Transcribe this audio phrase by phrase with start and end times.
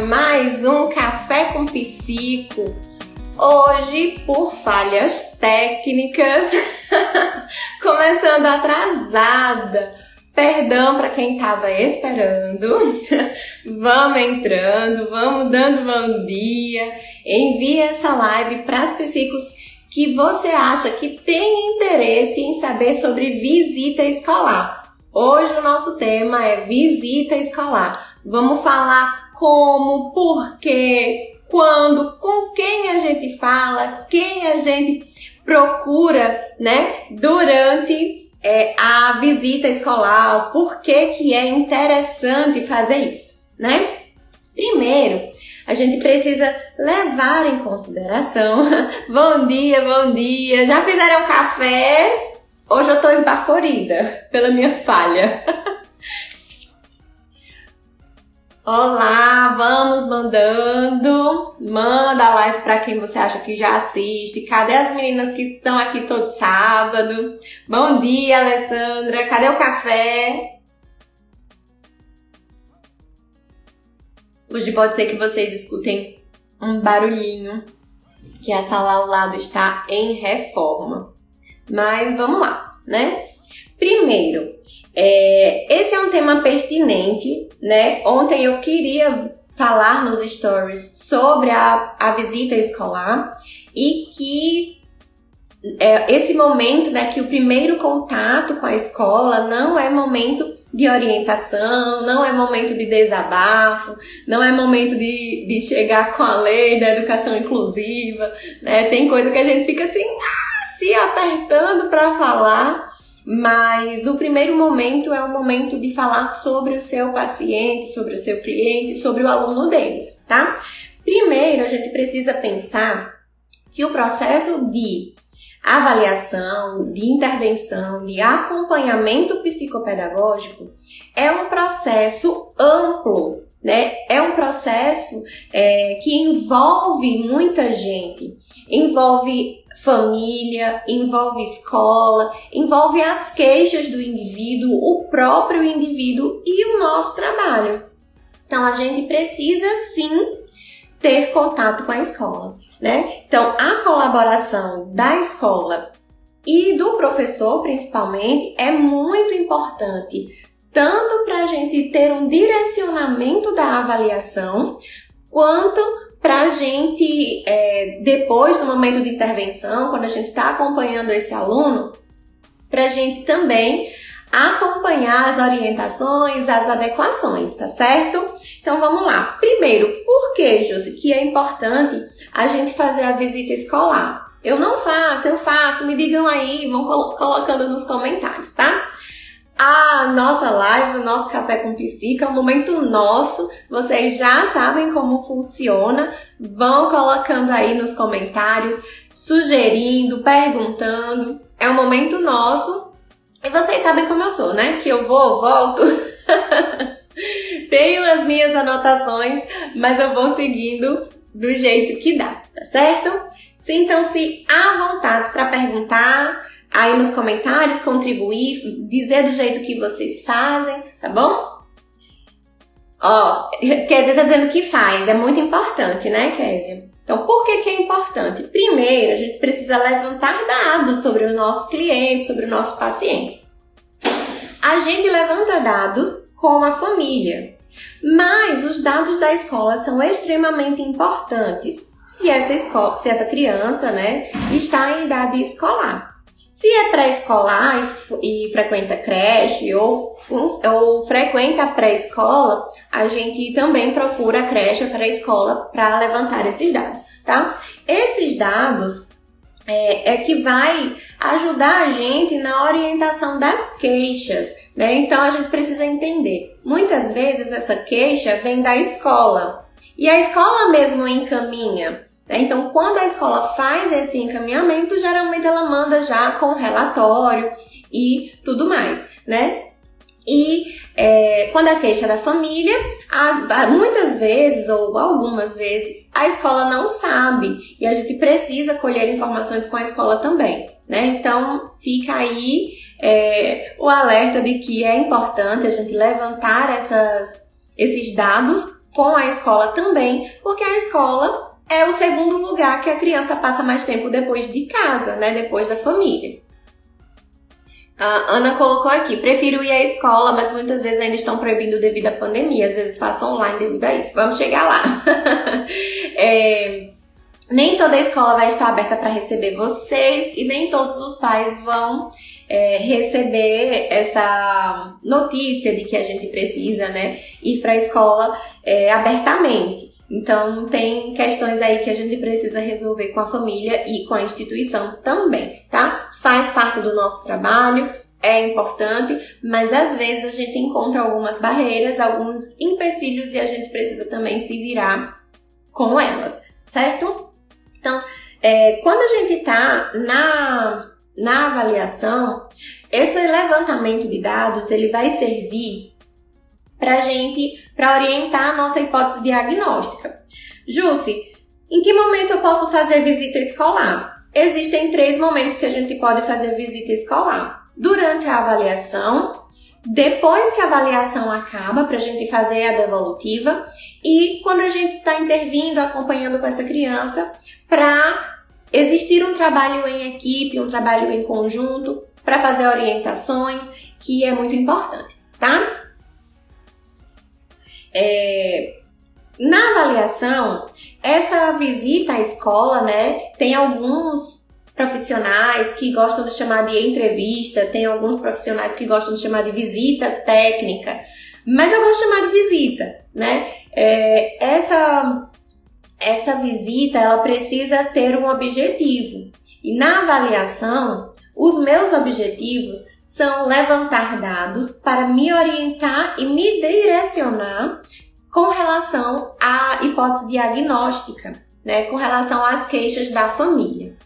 [0.00, 2.74] mais um Café com Psico.
[3.36, 6.50] Hoje, por falhas técnicas,
[7.82, 9.94] começando atrasada.
[10.34, 13.00] Perdão para quem estava esperando.
[13.78, 16.92] vamos entrando, vamos dando bom dia.
[17.26, 19.42] Envie essa live para as psicos
[19.90, 24.94] que você acha que tem interesse em saber sobre visita escolar.
[25.12, 28.16] Hoje o nosso tema é visita escolar.
[28.24, 36.38] Vamos falar como, por quê, quando, com quem a gente fala, quem a gente procura,
[36.60, 44.00] né, durante é, a visita escolar, por que que é interessante fazer isso, né?
[44.54, 45.32] Primeiro,
[45.66, 48.68] a gente precisa levar em consideração.
[49.08, 50.66] bom dia, bom dia.
[50.66, 52.34] Já fizeram café?
[52.68, 55.42] Hoje eu tô esbaforida pela minha falha.
[58.62, 61.56] Olá, vamos mandando.
[61.58, 64.42] Manda a live para quem você acha que já assiste.
[64.42, 67.38] Cadê as meninas que estão aqui todo sábado?
[67.66, 69.26] Bom dia, Alessandra.
[69.28, 70.58] Cadê o café?
[74.52, 76.22] Hoje pode ser que vocês escutem
[76.60, 77.64] um barulhinho,
[78.42, 81.14] que a sala ao lado está em reforma.
[81.70, 83.24] Mas vamos lá, né?
[83.78, 84.54] Primeiro,
[84.94, 88.02] é, esse é um tema pertinente, né?
[88.04, 93.36] Ontem eu queria falar nos stories sobre a, a visita escolar
[93.74, 94.80] e que
[95.78, 100.88] é, esse momento, né, que o primeiro contato com a escola não é momento de
[100.88, 106.80] orientação, não é momento de desabafo, não é momento de, de chegar com a lei
[106.80, 108.84] da educação inclusiva, né?
[108.84, 112.89] Tem coisa que a gente fica assim, ah, se apertando para falar,
[113.24, 118.18] mas o primeiro momento é o momento de falar sobre o seu paciente, sobre o
[118.18, 120.60] seu cliente, sobre o aluno deles, tá?
[121.04, 123.20] Primeiro, a gente precisa pensar
[123.70, 125.14] que o processo de
[125.64, 130.72] avaliação, de intervenção, de acompanhamento psicopedagógico
[131.14, 133.92] é um processo amplo, né?
[134.08, 135.22] É um processo
[135.52, 138.36] é, que envolve muita gente,
[138.68, 147.14] envolve família, envolve escola, envolve as queixas do indivíduo, o próprio indivíduo e o nosso
[147.14, 147.84] trabalho.
[148.46, 150.40] Então a gente precisa sim
[150.98, 153.22] ter contato com a escola, né?
[153.26, 155.92] Então a colaboração da escola
[156.46, 163.78] e do professor, principalmente, é muito importante, tanto para a gente ter um direcionamento da
[163.78, 164.78] avaliação,
[165.28, 165.80] quanto
[166.20, 171.32] para a gente, é, depois no momento de intervenção, quando a gente está acompanhando esse
[171.32, 171.92] aluno,
[172.68, 173.90] para a gente também
[174.30, 178.24] acompanhar as orientações, as adequações, tá certo?
[178.60, 179.38] Então vamos lá.
[179.40, 182.00] Primeiro, por que, Josi, que é importante
[182.32, 184.30] a gente fazer a visita escolar?
[184.42, 188.90] Eu não faço, eu faço, me digam aí, vão colocando nos comentários, tá?
[189.62, 193.50] A nossa live, o nosso Café com Psica, é um momento nosso.
[193.68, 196.14] Vocês já sabem como funciona.
[196.40, 198.80] Vão colocando aí nos comentários,
[199.12, 201.42] sugerindo, perguntando.
[201.58, 202.94] É um momento nosso.
[203.44, 204.80] E vocês sabem como eu sou, né?
[204.82, 205.82] Que eu vou, volto.
[207.68, 209.42] Tenho as minhas anotações,
[209.76, 213.12] mas eu vou seguindo do jeito que dá, tá certo?
[213.54, 220.82] Sintam-se à vontade para perguntar aí nos comentários, contribuir, dizer do jeito que vocês fazem,
[221.00, 221.60] tá bom?
[223.02, 223.48] Ó,
[223.88, 226.90] Kézia tá dizendo que faz, é muito importante, né, Kézia?
[227.02, 228.44] Então, por que, que é importante?
[228.44, 233.44] Primeiro, a gente precisa levantar dados sobre o nosso cliente, sobre o nosso paciente.
[234.62, 237.56] A gente levanta dados com a família,
[238.16, 244.30] mas os dados da escola são extremamente importantes se essa, escola, se essa criança né,
[244.52, 246.19] está em idade escolar.
[246.50, 247.80] Se é pré-escolar
[248.20, 255.70] e, e, frequenta creche ou, ou frequenta pré-escola, a gente também procura a creche pré-escola
[255.72, 257.56] para levantar esses dados, tá?
[257.86, 259.06] Esses dados
[259.64, 264.92] é, é, que vai ajudar a gente na orientação das queixas, né?
[264.94, 266.58] Então a gente precisa entender.
[266.64, 272.09] Muitas vezes essa queixa vem da escola e a escola mesmo encaminha?
[272.38, 277.52] Então, quando a escola faz esse encaminhamento, geralmente ela manda já com relatório
[277.92, 279.64] e tudo mais, né?
[280.26, 282.76] E é, quando a queixa é da família,
[283.10, 289.12] as, muitas vezes ou algumas vezes a escola não sabe e a gente precisa colher
[289.12, 291.06] informações com a escola também, né?
[291.18, 298.14] Então fica aí é, o alerta de que é importante a gente levantar essas, esses
[298.14, 303.36] dados com a escola também, porque a escola é o segundo lugar que a criança
[303.36, 305.32] passa mais tempo depois de casa, né?
[305.32, 306.40] Depois da família.
[307.96, 312.06] A Ana colocou aqui, prefiro ir à escola, mas muitas vezes ainda estão proibindo devido
[312.06, 312.66] à pandemia.
[312.66, 314.14] Às vezes faço online devido a isso.
[314.14, 315.04] Vamos chegar lá.
[316.16, 316.90] é,
[317.50, 321.62] nem toda a escola vai estar aberta para receber vocês e nem todos os pais
[321.62, 322.08] vão
[322.48, 328.90] é, receber essa notícia de que a gente precisa, né, ir para a escola é,
[328.90, 329.89] abertamente.
[330.10, 334.22] Então, tem questões aí que a gente precisa resolver com a família e com a
[334.22, 336.08] instituição também, tá?
[336.20, 342.00] Faz parte do nosso trabalho, é importante, mas às vezes a gente encontra algumas barreiras,
[342.00, 345.22] alguns empecilhos e a gente precisa também se virar
[345.70, 347.30] com elas, certo?
[347.78, 348.02] Então,
[348.42, 352.48] é, quando a gente está na, na avaliação,
[352.90, 355.92] esse levantamento de dados ele vai servir
[356.80, 360.22] para gente, para orientar a nossa hipótese diagnóstica.
[360.66, 361.30] Jussi,
[361.70, 364.24] em que momento eu posso fazer visita escolar?
[364.34, 367.70] Existem três momentos que a gente pode fazer visita escolar.
[367.76, 369.48] Durante a avaliação,
[369.86, 373.66] depois que a avaliação acaba, para a gente fazer a devolutiva,
[374.04, 377.32] e quando a gente está intervindo, acompanhando com essa criança,
[377.68, 378.38] para
[378.72, 383.68] existir um trabalho em equipe, um trabalho em conjunto, para fazer orientações,
[383.98, 385.79] que é muito importante, tá?
[387.94, 388.78] É,
[389.38, 390.66] na avaliação,
[391.02, 397.84] essa visita à escola, né, tem alguns profissionais que gostam de chamar de entrevista, tem
[397.84, 400.98] alguns profissionais que gostam de chamar de visita técnica,
[401.46, 403.52] mas eu gosto de chamar de visita, né?
[403.72, 405.28] É, essa
[406.00, 409.30] essa visita ela precisa ter um objetivo
[409.62, 412.78] e na avaliação os meus objetivos
[413.10, 417.82] são levantar dados para me orientar e me direcionar
[418.32, 423.96] com relação à hipótese diagnóstica, né, com relação às queixas da família.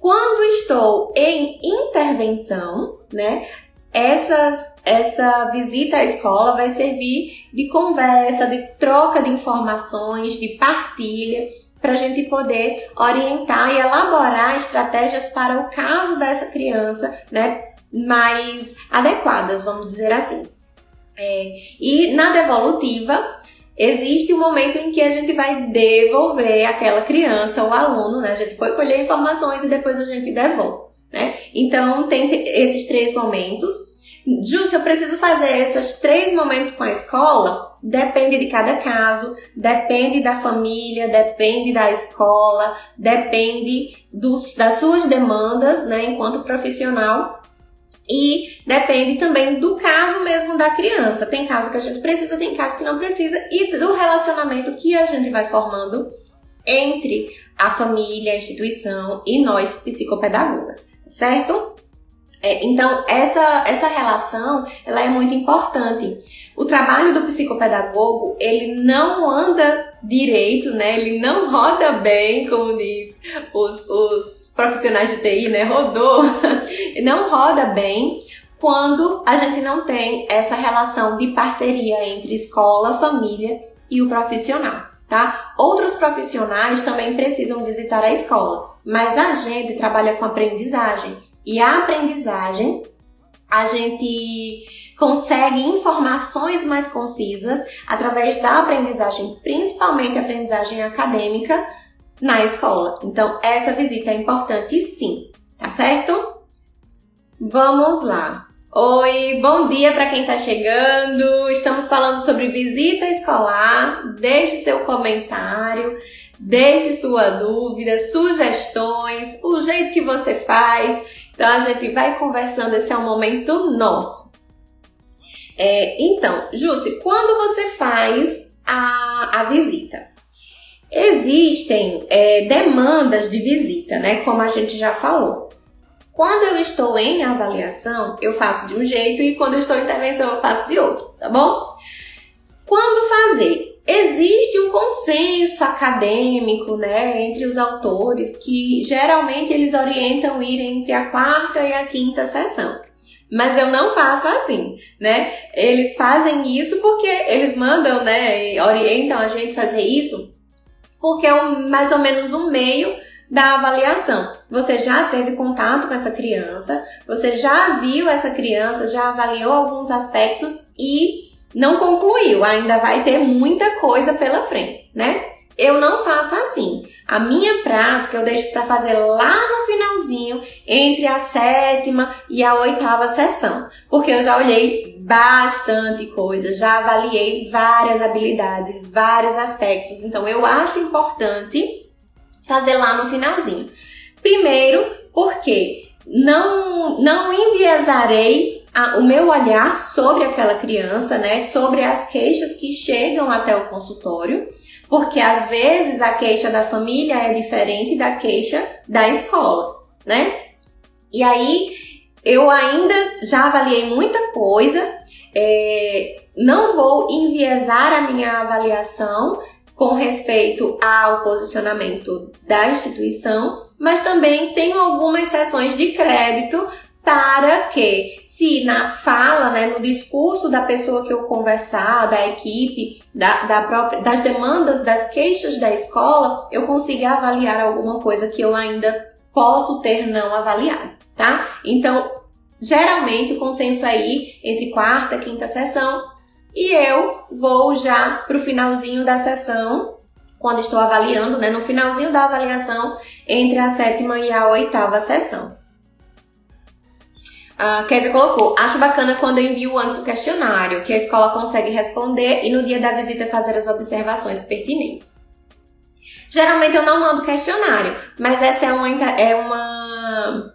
[0.00, 3.48] Quando estou em intervenção, né,
[3.92, 11.48] essas, essa visita à escola vai servir de conversa, de troca de informações, de partilha
[11.80, 18.76] para a gente poder orientar e elaborar estratégias para o caso dessa criança, né, mais
[18.90, 20.46] adequadas, vamos dizer assim.
[21.16, 23.40] É, e na devolutiva,
[23.76, 28.32] existe um momento em que a gente vai devolver aquela criança, o aluno, né?
[28.32, 31.34] A gente foi colher informações e depois a gente devolve, né?
[31.54, 33.72] Então, tem esses três momentos.
[34.42, 40.20] Se eu preciso fazer esses três momentos com a escola, Depende de cada caso, depende
[40.20, 47.40] da família, depende da escola, depende dos, das suas demandas, né, enquanto profissional.
[48.08, 51.24] E depende também do caso mesmo da criança.
[51.24, 54.96] Tem caso que a gente precisa, tem caso que não precisa, e do relacionamento que
[54.96, 56.12] a gente vai formando
[56.66, 61.76] entre a família, a instituição e nós psicopedagogas, certo?
[62.42, 66.18] É, então, essa, essa relação ela é muito importante.
[66.60, 71.00] O trabalho do psicopedagogo, ele não anda direito, né?
[71.00, 73.18] Ele não roda bem, como diz
[73.54, 75.64] os, os profissionais de TI, né?
[75.64, 76.22] Rodou.
[77.02, 78.22] não roda bem
[78.58, 83.58] quando a gente não tem essa relação de parceria entre escola, família
[83.90, 84.82] e o profissional.
[85.08, 85.54] Tá?
[85.56, 91.78] Outros profissionais também precisam visitar a escola, mas a gente trabalha com aprendizagem e a
[91.78, 92.82] aprendizagem
[93.50, 101.66] a gente consegue informações mais concisas através da aprendizagem, principalmente a aprendizagem acadêmica
[102.20, 103.00] na escola.
[103.02, 106.42] Então, essa visita é importante sim, tá certo?
[107.40, 108.46] Vamos lá.
[108.72, 111.48] Oi, bom dia para quem está chegando.
[111.48, 114.14] Estamos falando sobre visita escolar.
[114.20, 115.98] Deixe seu comentário,
[116.38, 121.02] deixe sua dúvida, sugestões, o jeito que você faz.
[121.32, 124.29] Então a gente vai conversando, esse é um momento nosso.
[125.62, 130.08] É, então, Jússi, quando você faz a, a visita,
[130.90, 134.22] existem é, demandas de visita, né?
[134.22, 135.50] Como a gente já falou.
[136.14, 139.82] Quando eu estou em avaliação, eu faço de um jeito e quando eu estou em
[139.82, 141.76] intervenção, eu faço de outro, tá bom?
[142.64, 143.82] Quando fazer?
[143.86, 151.10] Existe um consenso acadêmico, né, entre os autores que geralmente eles orientam ir entre a
[151.10, 152.80] quarta e a quinta sessão.
[153.30, 155.32] Mas eu não faço assim, né?
[155.54, 158.60] Eles fazem isso porque eles mandam, né?
[158.62, 160.38] Orientam a gente fazer isso
[161.00, 162.94] porque é um, mais ou menos um meio
[163.30, 164.34] da avaliação.
[164.50, 169.90] Você já teve contato com essa criança, você já viu essa criança, já avaliou alguns
[169.90, 175.24] aspectos e não concluiu, ainda vai ter muita coisa pela frente, né?
[175.56, 176.84] Eu não faço assim.
[177.10, 182.54] A minha prática eu deixo para fazer lá no finalzinho, entre a sétima e a
[182.54, 190.04] oitava sessão, porque eu já olhei bastante coisa, já avaliei várias habilidades, vários aspectos.
[190.04, 191.90] Então eu acho importante
[192.46, 193.68] fazer lá no finalzinho.
[194.22, 202.08] Primeiro, porque não não enviesarei a, o meu olhar sobre aquela criança, né, sobre as
[202.08, 204.48] queixas que chegam até o consultório
[204.90, 210.46] porque às vezes a queixa da família é diferente da queixa da escola, né?
[211.12, 211.76] E aí
[212.24, 214.80] eu ainda já avaliei muita coisa,
[215.34, 219.40] é, não vou enviesar a minha avaliação
[219.76, 226.68] com respeito ao posicionamento da instituição, mas também tenho algumas sessões de crédito
[227.02, 233.02] para que, se na fala, né, no discurso da pessoa que eu conversar, da equipe,
[233.14, 238.42] da, da própria, das demandas, das queixas da escola, eu consiga avaliar alguma coisa que
[238.42, 241.58] eu ainda posso ter não avaliado, tá?
[241.64, 242.10] Então,
[242.60, 246.02] geralmente o consenso é aí entre quarta e quinta sessão
[246.54, 249.98] e eu vou já para o finalzinho da sessão,
[250.38, 252.96] quando estou avaliando, né, no finalzinho da avaliação,
[253.28, 255.59] entre a sétima e a oitava sessão.
[257.62, 262.40] A Kézia colocou, acho bacana quando envio antes o questionário, que a escola consegue responder
[262.42, 265.20] e no dia da visita fazer as observações pertinentes.
[266.30, 270.54] Geralmente eu não mando questionário, mas essa é uma, é uma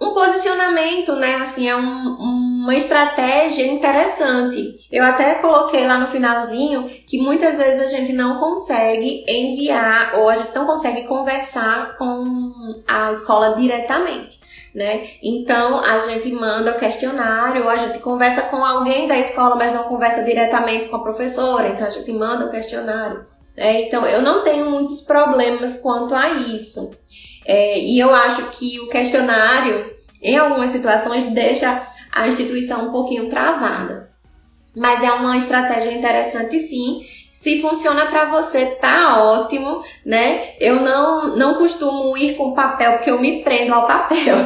[0.00, 1.34] um posicionamento, né?
[1.34, 4.86] Assim, é um, uma estratégia interessante.
[4.90, 10.30] Eu até coloquei lá no finalzinho que muitas vezes a gente não consegue enviar ou
[10.30, 14.38] a gente não consegue conversar com a escola diretamente
[14.78, 15.08] né?
[15.20, 19.82] Então a gente manda o questionário, a gente conversa com alguém da escola, mas não
[19.84, 23.26] conversa diretamente com a professora, então a gente manda o questionário.
[23.56, 23.82] Né?
[23.82, 26.92] Então eu não tenho muitos problemas quanto a isso.
[27.44, 29.92] É, e eu acho que o questionário,
[30.22, 34.10] em algumas situações, deixa a instituição um pouquinho travada.
[34.76, 37.04] Mas é uma estratégia interessante sim
[37.38, 40.56] se funciona para você, tá ótimo, né?
[40.58, 44.36] Eu não, não costumo ir com papel porque eu me prendo ao papel.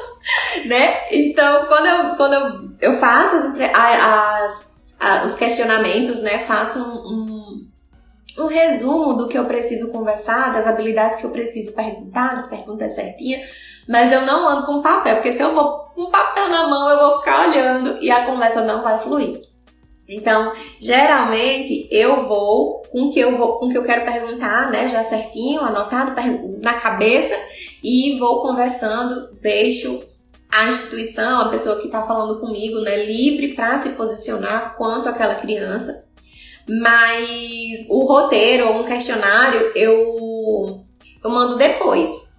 [0.64, 1.00] né?
[1.10, 3.36] Então, quando eu, quando eu, eu faço
[3.74, 6.38] as, as, os questionamentos, né?
[6.38, 11.74] Faço um, um, um, resumo do que eu preciso conversar, das habilidades que eu preciso
[11.74, 13.50] perguntar, das perguntas certinhas,
[13.86, 17.00] mas eu não ando com papel, porque se eu for com papel na mão, eu
[17.00, 19.49] vou ficar olhando e a conversa não vai fluir.
[20.10, 24.88] Então, geralmente eu vou com o que eu vou, com que eu quero perguntar, né,
[24.88, 26.12] já certinho, anotado
[26.60, 27.34] na cabeça
[27.82, 30.02] e vou conversando, deixo
[30.50, 35.36] a instituição, a pessoa que está falando comigo, né, livre para se posicionar quanto àquela
[35.36, 36.08] criança.
[36.68, 40.84] Mas o roteiro ou um questionário eu
[41.22, 42.29] eu mando depois.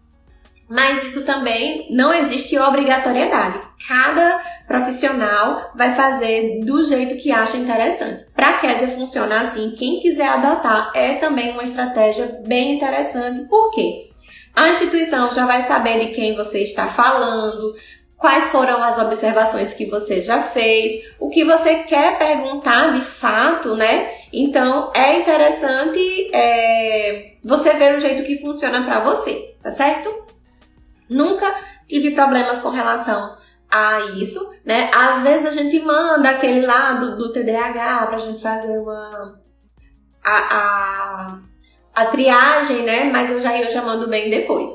[0.71, 3.59] Mas isso também não existe obrigatoriedade.
[3.85, 8.25] Cada profissional vai fazer do jeito que acha interessante.
[8.33, 13.41] Para a Késia funciona assim, quem quiser adotar é também uma estratégia bem interessante.
[13.49, 14.11] Por quê?
[14.55, 17.75] A instituição já vai saber de quem você está falando,
[18.15, 23.75] quais foram as observações que você já fez, o que você quer perguntar de fato,
[23.75, 24.09] né?
[24.31, 30.30] Então é interessante é, você ver o jeito que funciona para você, tá certo?
[31.11, 31.53] Nunca
[31.89, 33.37] tive problemas com relação
[33.69, 34.89] a isso, né?
[34.95, 39.37] Às vezes a gente manda aquele lado do TDAH pra gente fazer uma
[40.23, 41.39] a, a,
[41.93, 43.09] a triagem, né?
[43.11, 44.71] Mas eu já eu já mando bem depois.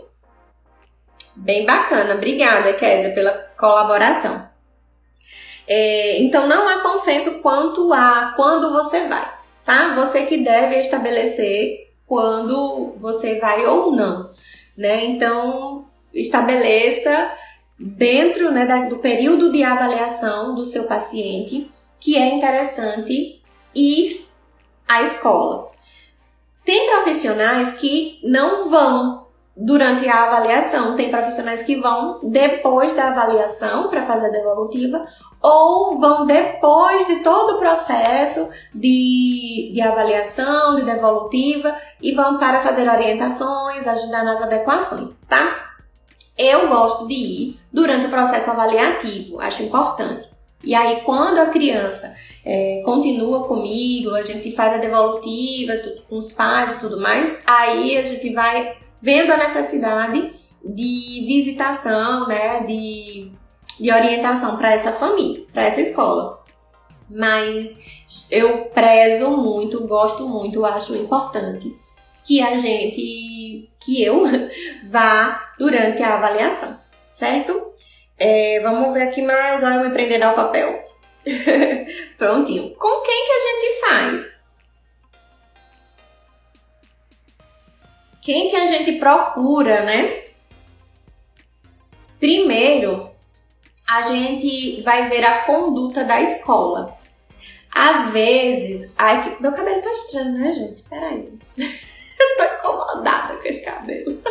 [1.37, 4.47] Bem bacana, obrigada, Kézia, pela colaboração.
[5.67, 9.27] É, então não há consenso quanto a quando você vai,
[9.65, 9.95] tá?
[9.95, 14.33] Você que deve estabelecer quando você vai ou não,
[14.77, 15.03] né?
[15.07, 15.86] Então
[16.21, 17.33] estabeleça
[17.79, 21.71] dentro né, da, do período de avaliação do seu paciente
[22.01, 23.43] que é interessante
[23.75, 24.27] ir
[24.89, 25.71] à escola.
[26.65, 33.89] Tem profissionais que não vão durante a avaliação, tem profissionais que vão depois da avaliação
[33.89, 35.07] para fazer a devolutiva
[35.43, 42.61] ou vão depois de todo o processo de, de avaliação, de devolutiva e vão para
[42.61, 45.66] fazer orientações, ajudar nas adequações, tá?
[46.37, 50.29] Eu gosto de ir durante o processo avaliativo, acho importante.
[50.63, 52.15] E aí, quando a criança
[52.45, 57.43] é, continua comigo, a gente faz a devolutiva tudo, com os pais e tudo mais,
[57.47, 60.33] aí a gente vai vendo a necessidade
[60.65, 63.31] de visitação, né, de,
[63.81, 66.43] de orientação para essa família, para essa escola.
[67.09, 67.77] mas
[68.31, 71.75] eu prezo muito, gosto muito, acho importante
[72.25, 73.01] que a gente,
[73.87, 74.25] que eu
[74.91, 76.79] vá durante a avaliação,
[77.09, 77.73] certo?
[78.19, 80.85] É, vamos ver aqui mais, olha eu me prender ao papel.
[82.19, 82.75] Prontinho.
[82.75, 84.37] Com quem que a gente faz?
[88.21, 90.25] Quem que a gente procura, né?
[92.19, 93.09] Primeiro,
[93.89, 96.99] a gente vai ver a conduta da escola.
[97.71, 100.83] Às vezes, ai, meu cabelo tá estranho, né, gente?
[100.85, 101.39] Peraí.
[102.19, 104.23] Eu tô incomodada com esse cabelo.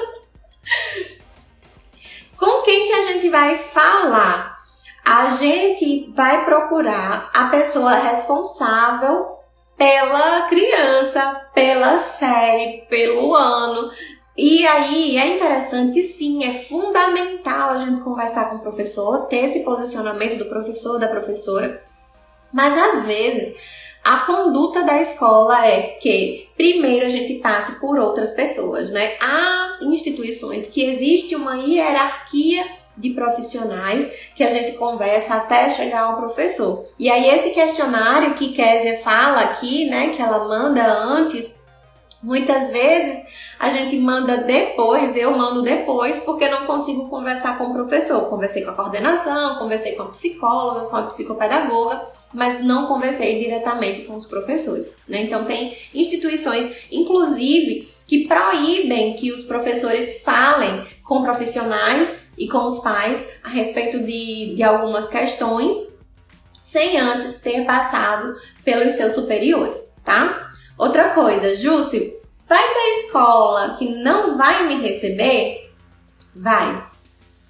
[2.38, 4.56] com quem que a gente vai falar?
[5.04, 9.36] A gente vai procurar a pessoa responsável
[9.77, 13.92] pela criança, pela série, pelo ano.
[14.38, 19.63] E aí é interessante, sim, é fundamental a gente conversar com o professor, ter esse
[19.63, 21.82] posicionamento do professor, da professora.
[22.51, 23.56] Mas às vezes
[24.06, 29.16] a conduta da escola é que primeiro a gente passe por outras pessoas, né?
[29.20, 32.64] Há instituições que existe uma hierarquia
[32.96, 36.86] de profissionais que a gente conversa até chegar ao professor.
[37.00, 41.66] E aí esse questionário que Késia fala aqui, né, que ela manda antes,
[42.22, 43.26] muitas vezes
[43.60, 48.30] a gente manda depois, eu mando depois, porque não consigo conversar com o professor.
[48.30, 54.01] Conversei com a coordenação, conversei com a psicóloga, com a psicopedagoga, mas não conversei diretamente
[54.01, 54.98] com os professores.
[55.08, 55.22] Né?
[55.24, 62.80] Então, tem instituições, inclusive, que proíbem que os professores falem com profissionais e com os
[62.80, 65.96] pais a respeito de, de algumas questões
[66.62, 70.51] sem antes ter passado pelos seus superiores, tá?
[70.77, 75.72] Outra coisa, Júcio, vai ter escola que não vai me receber?
[76.36, 76.95] Vai.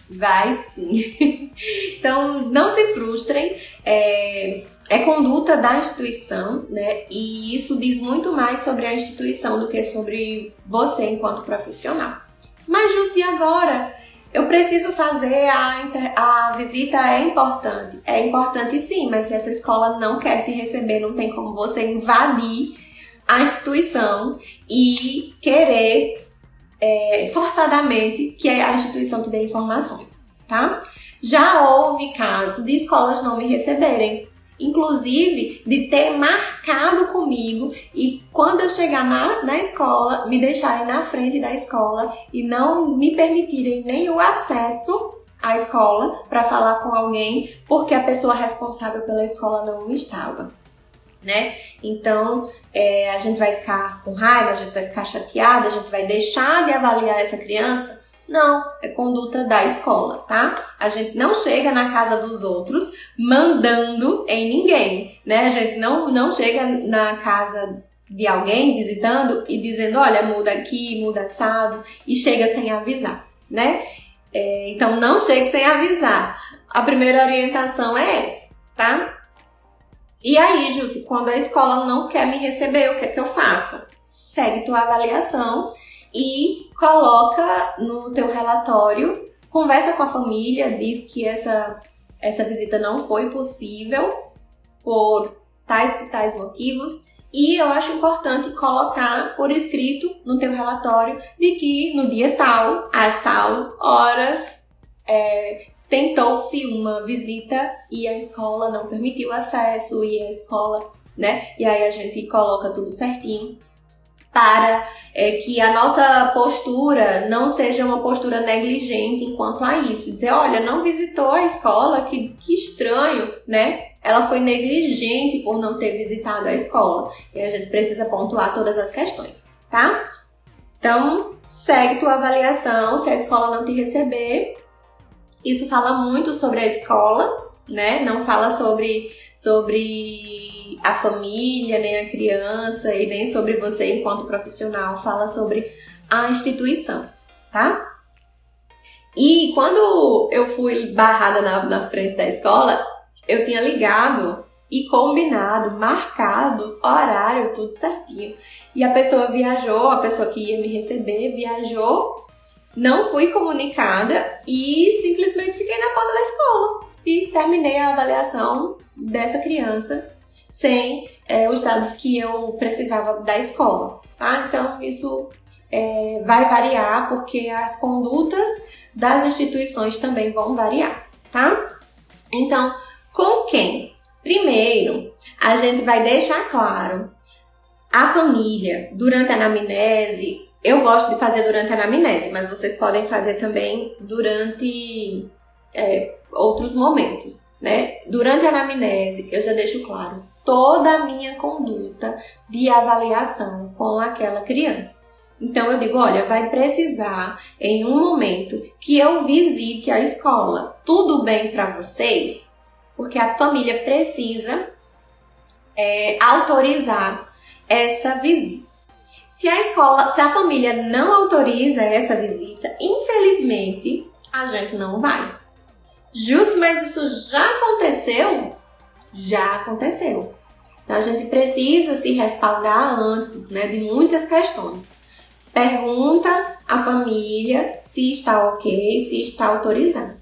[0.09, 1.51] Vai sim.
[1.97, 3.57] então, não se frustrem.
[3.83, 7.05] É, é conduta da instituição, né?
[7.09, 12.17] E isso diz muito mais sobre a instituição do que sobre você enquanto profissional.
[12.67, 13.95] Mas, Jussi, agora
[14.33, 17.99] eu preciso fazer a, a visita é importante.
[18.05, 21.85] É importante sim, mas se essa escola não quer te receber, não tem como você
[21.91, 22.75] invadir
[23.27, 24.37] a instituição
[24.69, 26.24] e querer
[26.79, 30.81] é, forçadamente que a instituição te dê informações, tá?
[31.21, 34.27] Já houve caso de escolas não me receberem
[34.59, 41.03] inclusive de ter marcado comigo e quando eu chegar na, na escola, me deixarem na
[41.03, 46.95] frente da escola e não me permitirem nem o acesso à escola para falar com
[46.95, 50.51] alguém porque a pessoa responsável pela escola não estava.
[51.21, 51.55] Né?
[51.83, 55.89] Então é, a gente vai ficar com raiva, a gente vai ficar chateada, a gente
[55.89, 60.55] vai deixar de avaliar essa criança não, é conduta da escola, tá?
[60.79, 65.45] A gente não chega na casa dos outros mandando em ninguém, né?
[65.45, 71.01] A gente não, não chega na casa de alguém visitando e dizendo, olha, muda aqui,
[71.01, 73.85] muda assado, e chega sem avisar, né?
[74.33, 76.41] É, então não chegue sem avisar.
[76.69, 79.14] A primeira orientação é essa, tá?
[80.25, 83.25] E aí, Jússi, quando a escola não quer me receber, o que é que eu
[83.25, 83.85] faço?
[84.01, 85.71] Segue tua avaliação
[86.11, 91.79] e coloca no teu relatório, conversa com a família, diz que essa,
[92.19, 94.31] essa visita não foi possível
[94.83, 95.31] por
[95.63, 97.05] tais e tais motivos.
[97.31, 102.89] E eu acho importante colocar por escrito no teu relatório de que no dia tal,
[102.91, 104.59] às tal horas,
[105.07, 111.49] é, tentou-se uma visita e a escola não permitiu acesso e a escola, né?
[111.59, 113.57] E aí a gente coloca tudo certinho
[114.35, 120.11] para é, que a nossa postura não seja uma postura negligente enquanto a isso.
[120.11, 123.91] Dizer, olha, não visitou a escola, que, que estranho, né?
[124.03, 127.11] Ela foi negligente por não ter visitado a escola.
[127.33, 130.03] E a gente precisa pontuar todas as questões, tá?
[130.77, 132.97] Então, segue tua avaliação.
[132.97, 134.53] Se a escola não te receber,
[135.45, 137.99] isso fala muito sobre a escola, né?
[138.03, 144.97] Não fala sobre, sobre a família, nem a criança e nem sobre você enquanto profissional,
[144.97, 145.71] fala sobre
[146.09, 147.07] a instituição,
[147.51, 147.93] tá?
[149.15, 152.85] E quando eu fui barrada na, na frente da escola,
[153.27, 158.35] eu tinha ligado e combinado, marcado horário, tudo certinho.
[158.75, 162.24] E a pessoa viajou, a pessoa que ia me receber viajou,
[162.75, 169.39] não fui comunicada e simplesmente fiquei na porta da escola e terminei a avaliação dessa
[169.39, 170.15] criança
[170.49, 174.45] sem é, os dados que eu precisava da escola, tá?
[174.47, 175.29] Então isso
[175.71, 178.47] é, vai variar porque as condutas
[178.93, 181.77] das instituições também vão variar, tá?
[182.31, 182.73] Então,
[183.13, 183.93] com quem?
[184.23, 187.11] Primeiro, a gente vai deixar claro
[187.91, 190.44] a família durante a anamnese.
[190.65, 195.29] Eu gosto de fazer durante a anamnese, mas vocês podem fazer também durante
[195.75, 197.99] é, outros momentos, né?
[198.07, 202.17] Durante a anamnese, eu já deixo claro toda a minha conduta
[202.49, 205.05] de avaliação com aquela criança.
[205.39, 210.81] Então eu digo, olha, vai precisar em um momento que eu visite a escola.
[210.83, 212.55] Tudo bem para vocês?
[212.97, 214.73] Porque a família precisa
[215.77, 217.31] é, autorizar
[217.69, 218.64] essa visita.
[219.37, 225.35] Se a escola, se a família não autoriza essa visita, infelizmente a gente não vai.
[226.13, 228.55] Justo, mas isso já aconteceu?
[229.13, 230.33] Já aconteceu.
[230.85, 234.85] Então a gente precisa se respaldar antes, né, de muitas questões.
[235.53, 240.15] Pergunta à família se está ok, se está autorizado.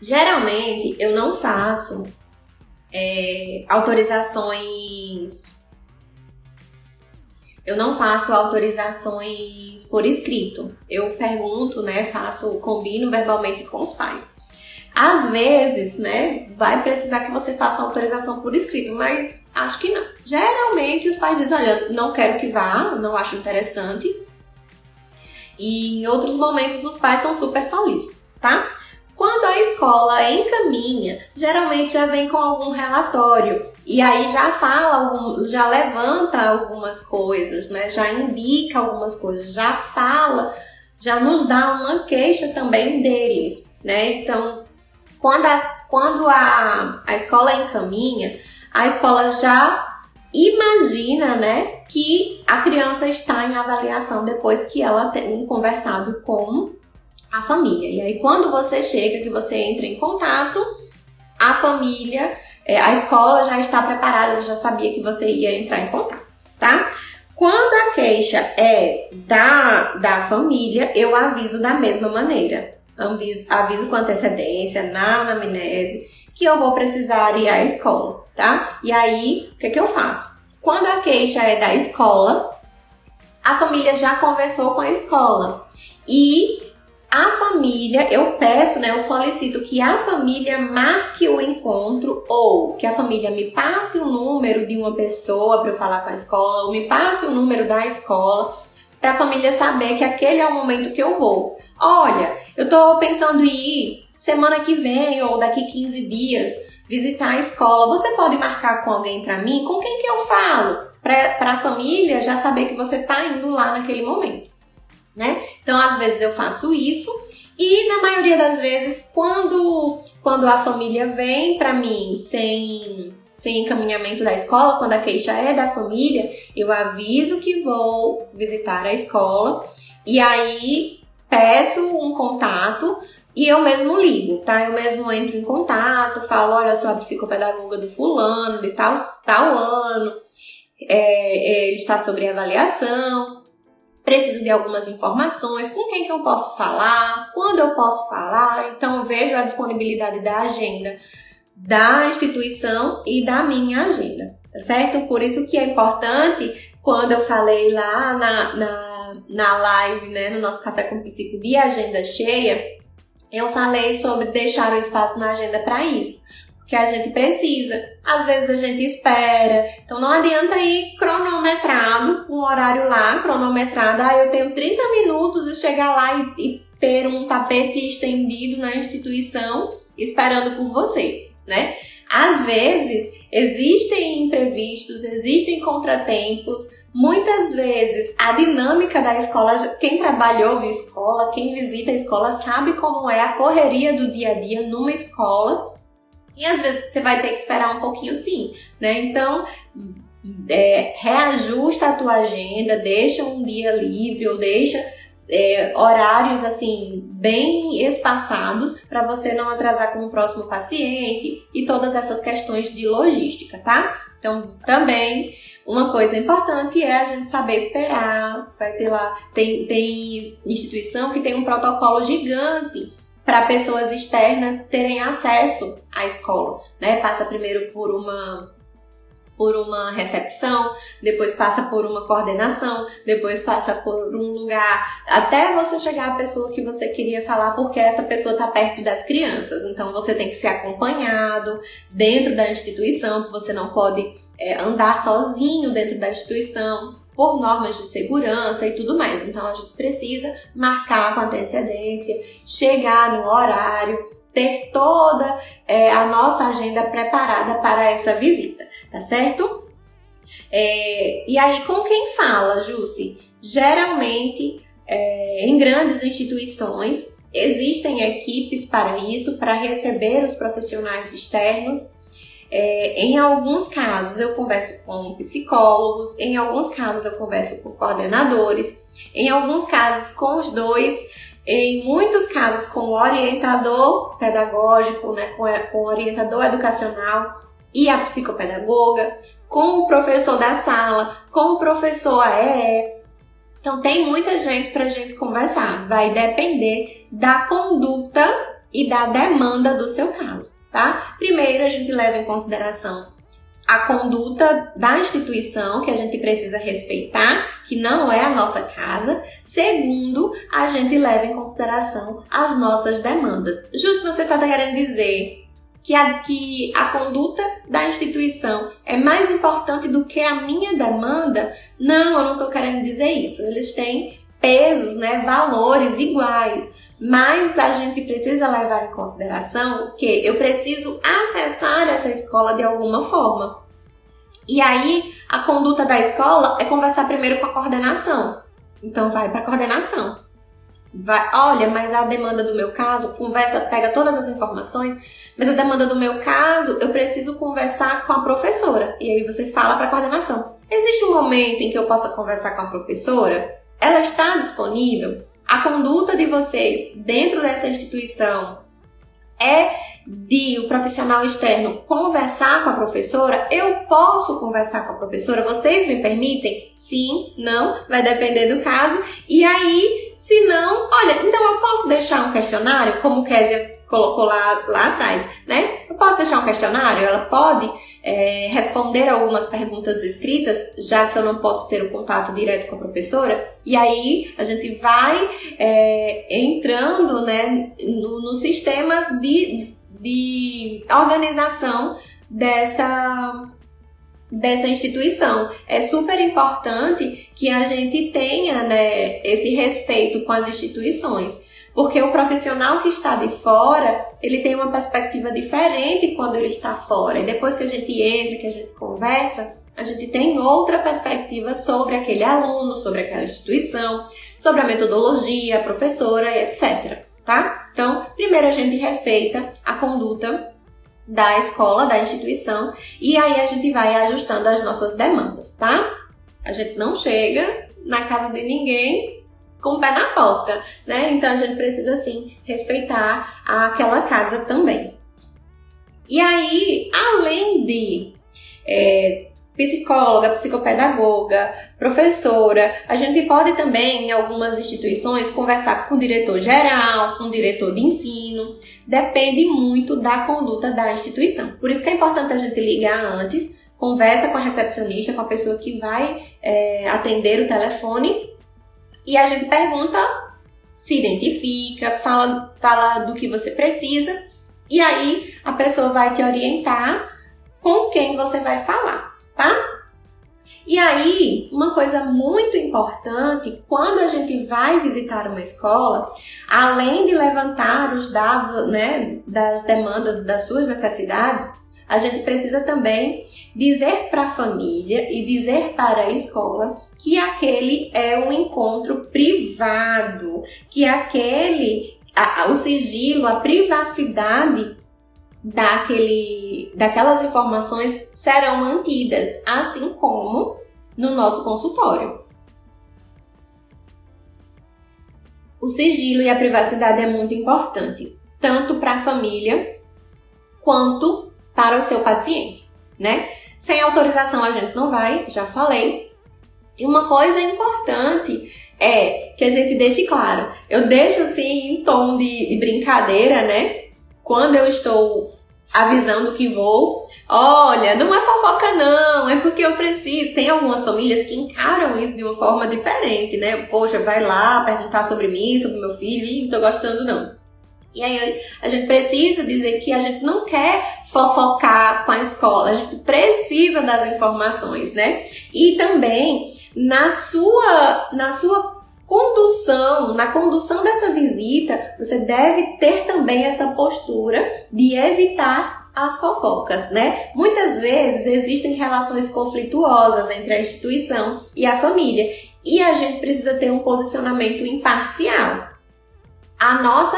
[0.00, 2.06] Geralmente eu não faço
[2.92, 5.59] é, autorizações.
[7.70, 10.76] Eu não faço autorizações por escrito.
[10.88, 12.02] Eu pergunto, né?
[12.02, 14.34] Faço, combino verbalmente com os pais.
[14.92, 19.92] Às vezes, né, vai precisar que você faça uma autorização por escrito, mas acho que
[19.92, 20.04] não.
[20.24, 24.20] Geralmente os pais dizem, olha, não quero que vá, não acho interessante.
[25.56, 28.68] E em outros momentos os pais são super solícitos, tá?
[29.20, 35.68] Quando a escola encaminha, geralmente já vem com algum relatório e aí já fala, já
[35.68, 37.90] levanta algumas coisas, né?
[37.90, 40.56] Já indica algumas coisas, já fala,
[40.98, 44.22] já nos dá uma queixa também deles, né?
[44.22, 44.64] Então,
[45.18, 48.40] quando a, quando a, a escola encaminha,
[48.72, 50.00] a escola já
[50.32, 56.79] imagina, né, que a criança está em avaliação depois que ela tem conversado com
[57.30, 57.88] a família.
[57.88, 60.58] E aí, quando você chega, que você entra em contato,
[61.38, 62.32] a família,
[62.64, 66.26] é, a escola já está preparada, já sabia que você ia entrar em contato,
[66.58, 66.92] tá?
[67.34, 72.78] Quando a queixa é da, da família, eu aviso da mesma maneira.
[72.98, 78.78] Aviso, aviso com antecedência, na anamnese, que eu vou precisar ir à escola, tá?
[78.82, 80.38] E aí, o que, que eu faço?
[80.60, 82.50] Quando a queixa é da escola,
[83.42, 85.66] a família já conversou com a escola.
[86.06, 86.69] E
[87.60, 92.94] família, eu peço, né, eu solicito que a família marque o encontro ou que a
[92.94, 96.72] família me passe o número de uma pessoa para eu falar com a escola, ou
[96.72, 98.56] me passe o número da escola,
[98.98, 101.58] para a família saber que aquele é o momento que eu vou.
[101.78, 106.52] Olha, eu estou pensando em ir semana que vem ou daqui 15 dias
[106.88, 107.98] visitar a escola.
[107.98, 109.64] Você pode marcar com alguém para mim?
[109.66, 110.86] Com quem que eu falo?
[111.02, 114.50] Para a família já saber que você está indo lá naquele momento
[115.14, 115.42] né?
[115.62, 117.10] Então, às vezes eu faço isso
[117.62, 124.24] e na maioria das vezes, quando, quando a família vem para mim sem, sem encaminhamento
[124.24, 129.70] da escola, quando a queixa é da família, eu aviso que vou visitar a escola
[130.06, 132.96] e aí peço um contato
[133.36, 134.64] e eu mesmo ligo, tá?
[134.64, 138.94] Eu mesmo entro em contato, falo, olha, sou a psicopedagoga do fulano, de tal,
[139.26, 140.14] tal ano,
[140.80, 143.39] é, é, ele está sobre avaliação,
[144.10, 149.06] preciso de algumas informações, com quem que eu posso falar, quando eu posso falar, então
[149.06, 150.98] vejo a disponibilidade da agenda
[151.54, 155.06] da instituição e da minha agenda, tá certo?
[155.06, 160.40] Por isso que é importante, quando eu falei lá na, na, na live, né, no
[160.40, 162.64] nosso Café com Psico de agenda cheia,
[163.30, 166.19] eu falei sobre deixar o espaço na agenda para isso
[166.70, 167.74] que a gente precisa.
[168.04, 169.66] Às vezes a gente espera.
[169.84, 174.00] Então não adianta ir cronometrado, um horário lá, cronometrado.
[174.00, 178.76] Ah, eu tenho 30 minutos e chegar lá e, e ter um tapete estendido na
[178.76, 181.74] instituição esperando por você, né?
[182.08, 186.60] Às vezes existem imprevistos, existem contratempos.
[186.94, 192.74] Muitas vezes a dinâmica da escola, quem trabalhou em escola, quem visita a escola sabe
[192.74, 195.69] como é a correria do dia a dia numa escola
[196.40, 198.98] e às vezes você vai ter que esperar um pouquinho sim, né?
[198.98, 199.46] Então,
[200.48, 204.82] é, reajusta a tua agenda, deixa um dia livre ou deixa
[205.28, 211.94] é, horários assim bem espaçados para você não atrasar com o próximo paciente e todas
[211.94, 214.00] essas questões de logística, tá?
[214.18, 215.34] Então, também
[215.66, 218.54] uma coisa importante é a gente saber esperar.
[218.58, 225.00] Vai ter lá, tem, tem instituição que tem um protocolo gigante para pessoas externas terem
[225.00, 227.00] acesso à escola, né?
[227.00, 228.54] Passa primeiro por uma
[229.40, 235.80] por uma recepção, depois passa por uma coordenação, depois passa por um lugar, até você
[235.80, 239.64] chegar à pessoa que você queria falar, porque essa pessoa está perto das crianças.
[239.64, 245.70] Então você tem que ser acompanhado dentro da instituição, você não pode é, andar sozinho
[245.70, 249.28] dentro da instituição por normas de segurança e tudo mais.
[249.28, 252.14] Então a gente precisa marcar com antecedência,
[252.46, 259.68] chegar no horário, ter toda é, a nossa agenda preparada para essa visita tá certo?
[260.50, 263.18] É, e aí, com quem fala, Jussi?
[263.38, 271.99] Geralmente, é, em grandes instituições, existem equipes para isso, para receber os profissionais externos.
[272.50, 278.76] É, em alguns casos, eu converso com psicólogos, em alguns casos, eu converso com coordenadores,
[279.14, 280.98] em alguns casos, com os dois,
[281.46, 287.40] em muitos casos, com o orientador pedagógico, né, com, com o orientador educacional
[287.72, 293.00] e a psicopedagoga, com o professor da sala, com o professor AEE.
[293.60, 295.86] Então tem muita gente para a gente conversar.
[295.86, 298.24] Vai depender da conduta
[298.72, 301.16] e da demanda do seu caso, tá?
[301.18, 303.08] Primeiro a gente leva em consideração
[303.70, 309.22] a conduta da instituição que a gente precisa respeitar, que não é a nossa casa.
[309.44, 313.56] Segundo, a gente leva em consideração as nossas demandas.
[313.72, 315.46] Justo você está querendo dizer
[315.84, 321.54] que a, que a conduta da instituição é mais importante do que a minha demanda,
[321.78, 323.40] não, eu não estou querendo dizer isso.
[323.42, 330.36] Eles têm pesos, né, valores iguais, mas a gente precisa levar em consideração que eu
[330.36, 333.62] preciso acessar essa escola de alguma forma.
[334.46, 338.40] E aí, a conduta da escola é conversar primeiro com a coordenação.
[338.82, 340.18] Então, vai para a coordenação.
[340.92, 345.00] Vai, olha, mas a demanda do meu caso, conversa, pega todas as informações
[345.40, 348.94] mas a demanda do meu caso, eu preciso conversar com a professora.
[349.00, 350.54] E aí você fala para a coordenação.
[350.70, 353.58] Existe um momento em que eu possa conversar com a professora?
[353.80, 355.24] Ela está disponível?
[355.50, 358.60] A conduta de vocês dentro dessa instituição
[359.36, 359.70] é
[360.06, 365.42] de o profissional externo conversar com a professora, eu posso conversar com a professora?
[365.42, 366.72] Vocês me permitem?
[366.76, 369.02] Sim, não, vai depender do caso.
[369.28, 374.64] E aí, se não, olha, então eu posso deixar um questionário, como Késia colocou lá,
[374.68, 375.80] lá atrás, né?
[375.88, 377.04] Eu posso deixar um questionário?
[377.04, 377.68] Ela pode
[378.02, 382.68] é, responder algumas perguntas escritas, já que eu não posso ter o um contato direto
[382.68, 383.52] com a professora.
[383.66, 391.98] E aí a gente vai é, entrando né, no, no sistema de, de organização
[392.30, 393.50] dessa
[394.30, 395.50] dessa instituição.
[395.66, 401.39] É super importante que a gente tenha né, esse respeito com as instituições.
[401.74, 406.74] Porque o profissional que está de fora, ele tem uma perspectiva diferente quando ele está
[406.74, 407.18] fora.
[407.18, 411.54] E depois que a gente entra, que a gente conversa, a gente tem outra perspectiva
[411.54, 414.06] sobre aquele aluno, sobre aquela instituição,
[414.36, 417.04] sobre a metodologia, a professora etc.
[417.24, 417.70] Tá?
[417.72, 420.52] Então, primeiro a gente respeita a conduta
[421.06, 425.92] da escola, da instituição, e aí a gente vai ajustando as nossas demandas, tá?
[426.44, 429.19] A gente não chega na casa de ninguém
[429.60, 431.12] com o pé na porta, né?
[431.12, 434.94] Então a gente precisa sim respeitar aquela casa também.
[436.08, 438.14] E aí, além de
[438.66, 446.40] é, psicóloga, psicopedagoga, professora, a gente pode também, em algumas instituições, conversar com o diretor
[446.40, 448.56] geral, com o diretor de ensino.
[448.86, 451.52] Depende muito da conduta da instituição.
[451.60, 455.24] Por isso que é importante a gente ligar antes, conversa com a recepcionista, com a
[455.24, 458.30] pessoa que vai é, atender o telefone
[459.06, 459.98] e a gente pergunta,
[460.76, 464.16] se identifica, fala, fala do que você precisa,
[464.70, 467.08] e aí a pessoa vai te orientar
[467.60, 469.52] com quem você vai falar, tá?
[470.66, 476.12] E aí, uma coisa muito importante, quando a gente vai visitar uma escola,
[476.48, 481.59] além de levantar os dados né, das demandas, das suas necessidades,
[481.90, 487.90] a gente precisa também dizer para a família e dizer para a escola que aquele
[487.92, 494.76] é um encontro privado, que aquele, a, o sigilo, a privacidade
[495.42, 500.58] daquele, daquelas informações serão mantidas, assim como
[500.96, 502.20] no nosso consultório.
[505.60, 509.80] O sigilo e a privacidade é muito importante, tanto para a família
[510.60, 511.29] quanto
[511.60, 512.64] para o seu paciente,
[512.98, 513.28] né?
[513.58, 516.10] Sem autorização a gente não vai, já falei.
[516.78, 520.50] E uma coisa importante é que a gente deixe claro.
[520.70, 523.84] Eu deixo assim em tom de, de brincadeira, né?
[524.24, 525.38] Quando eu estou
[525.70, 530.34] avisando que vou, Olha, não é fofoca não, é porque eu preciso.
[530.34, 533.66] Tem algumas famílias que encaram isso de uma forma diferente, né?
[533.66, 537.39] Poxa, vai lá perguntar sobre mim, sobre meu filho, e não tô gostando não.
[537.94, 542.70] E aí a gente precisa dizer que a gente não quer fofocar com a escola,
[542.70, 545.24] a gente precisa das informações, né?
[545.52, 553.44] E também na sua na sua condução, na condução dessa visita, você deve ter também
[553.44, 557.30] essa postura de evitar as fofocas, né?
[557.34, 562.30] Muitas vezes existem relações conflituosas entre a instituição e a família,
[562.64, 565.69] e a gente precisa ter um posicionamento imparcial.
[566.60, 567.16] A nossa,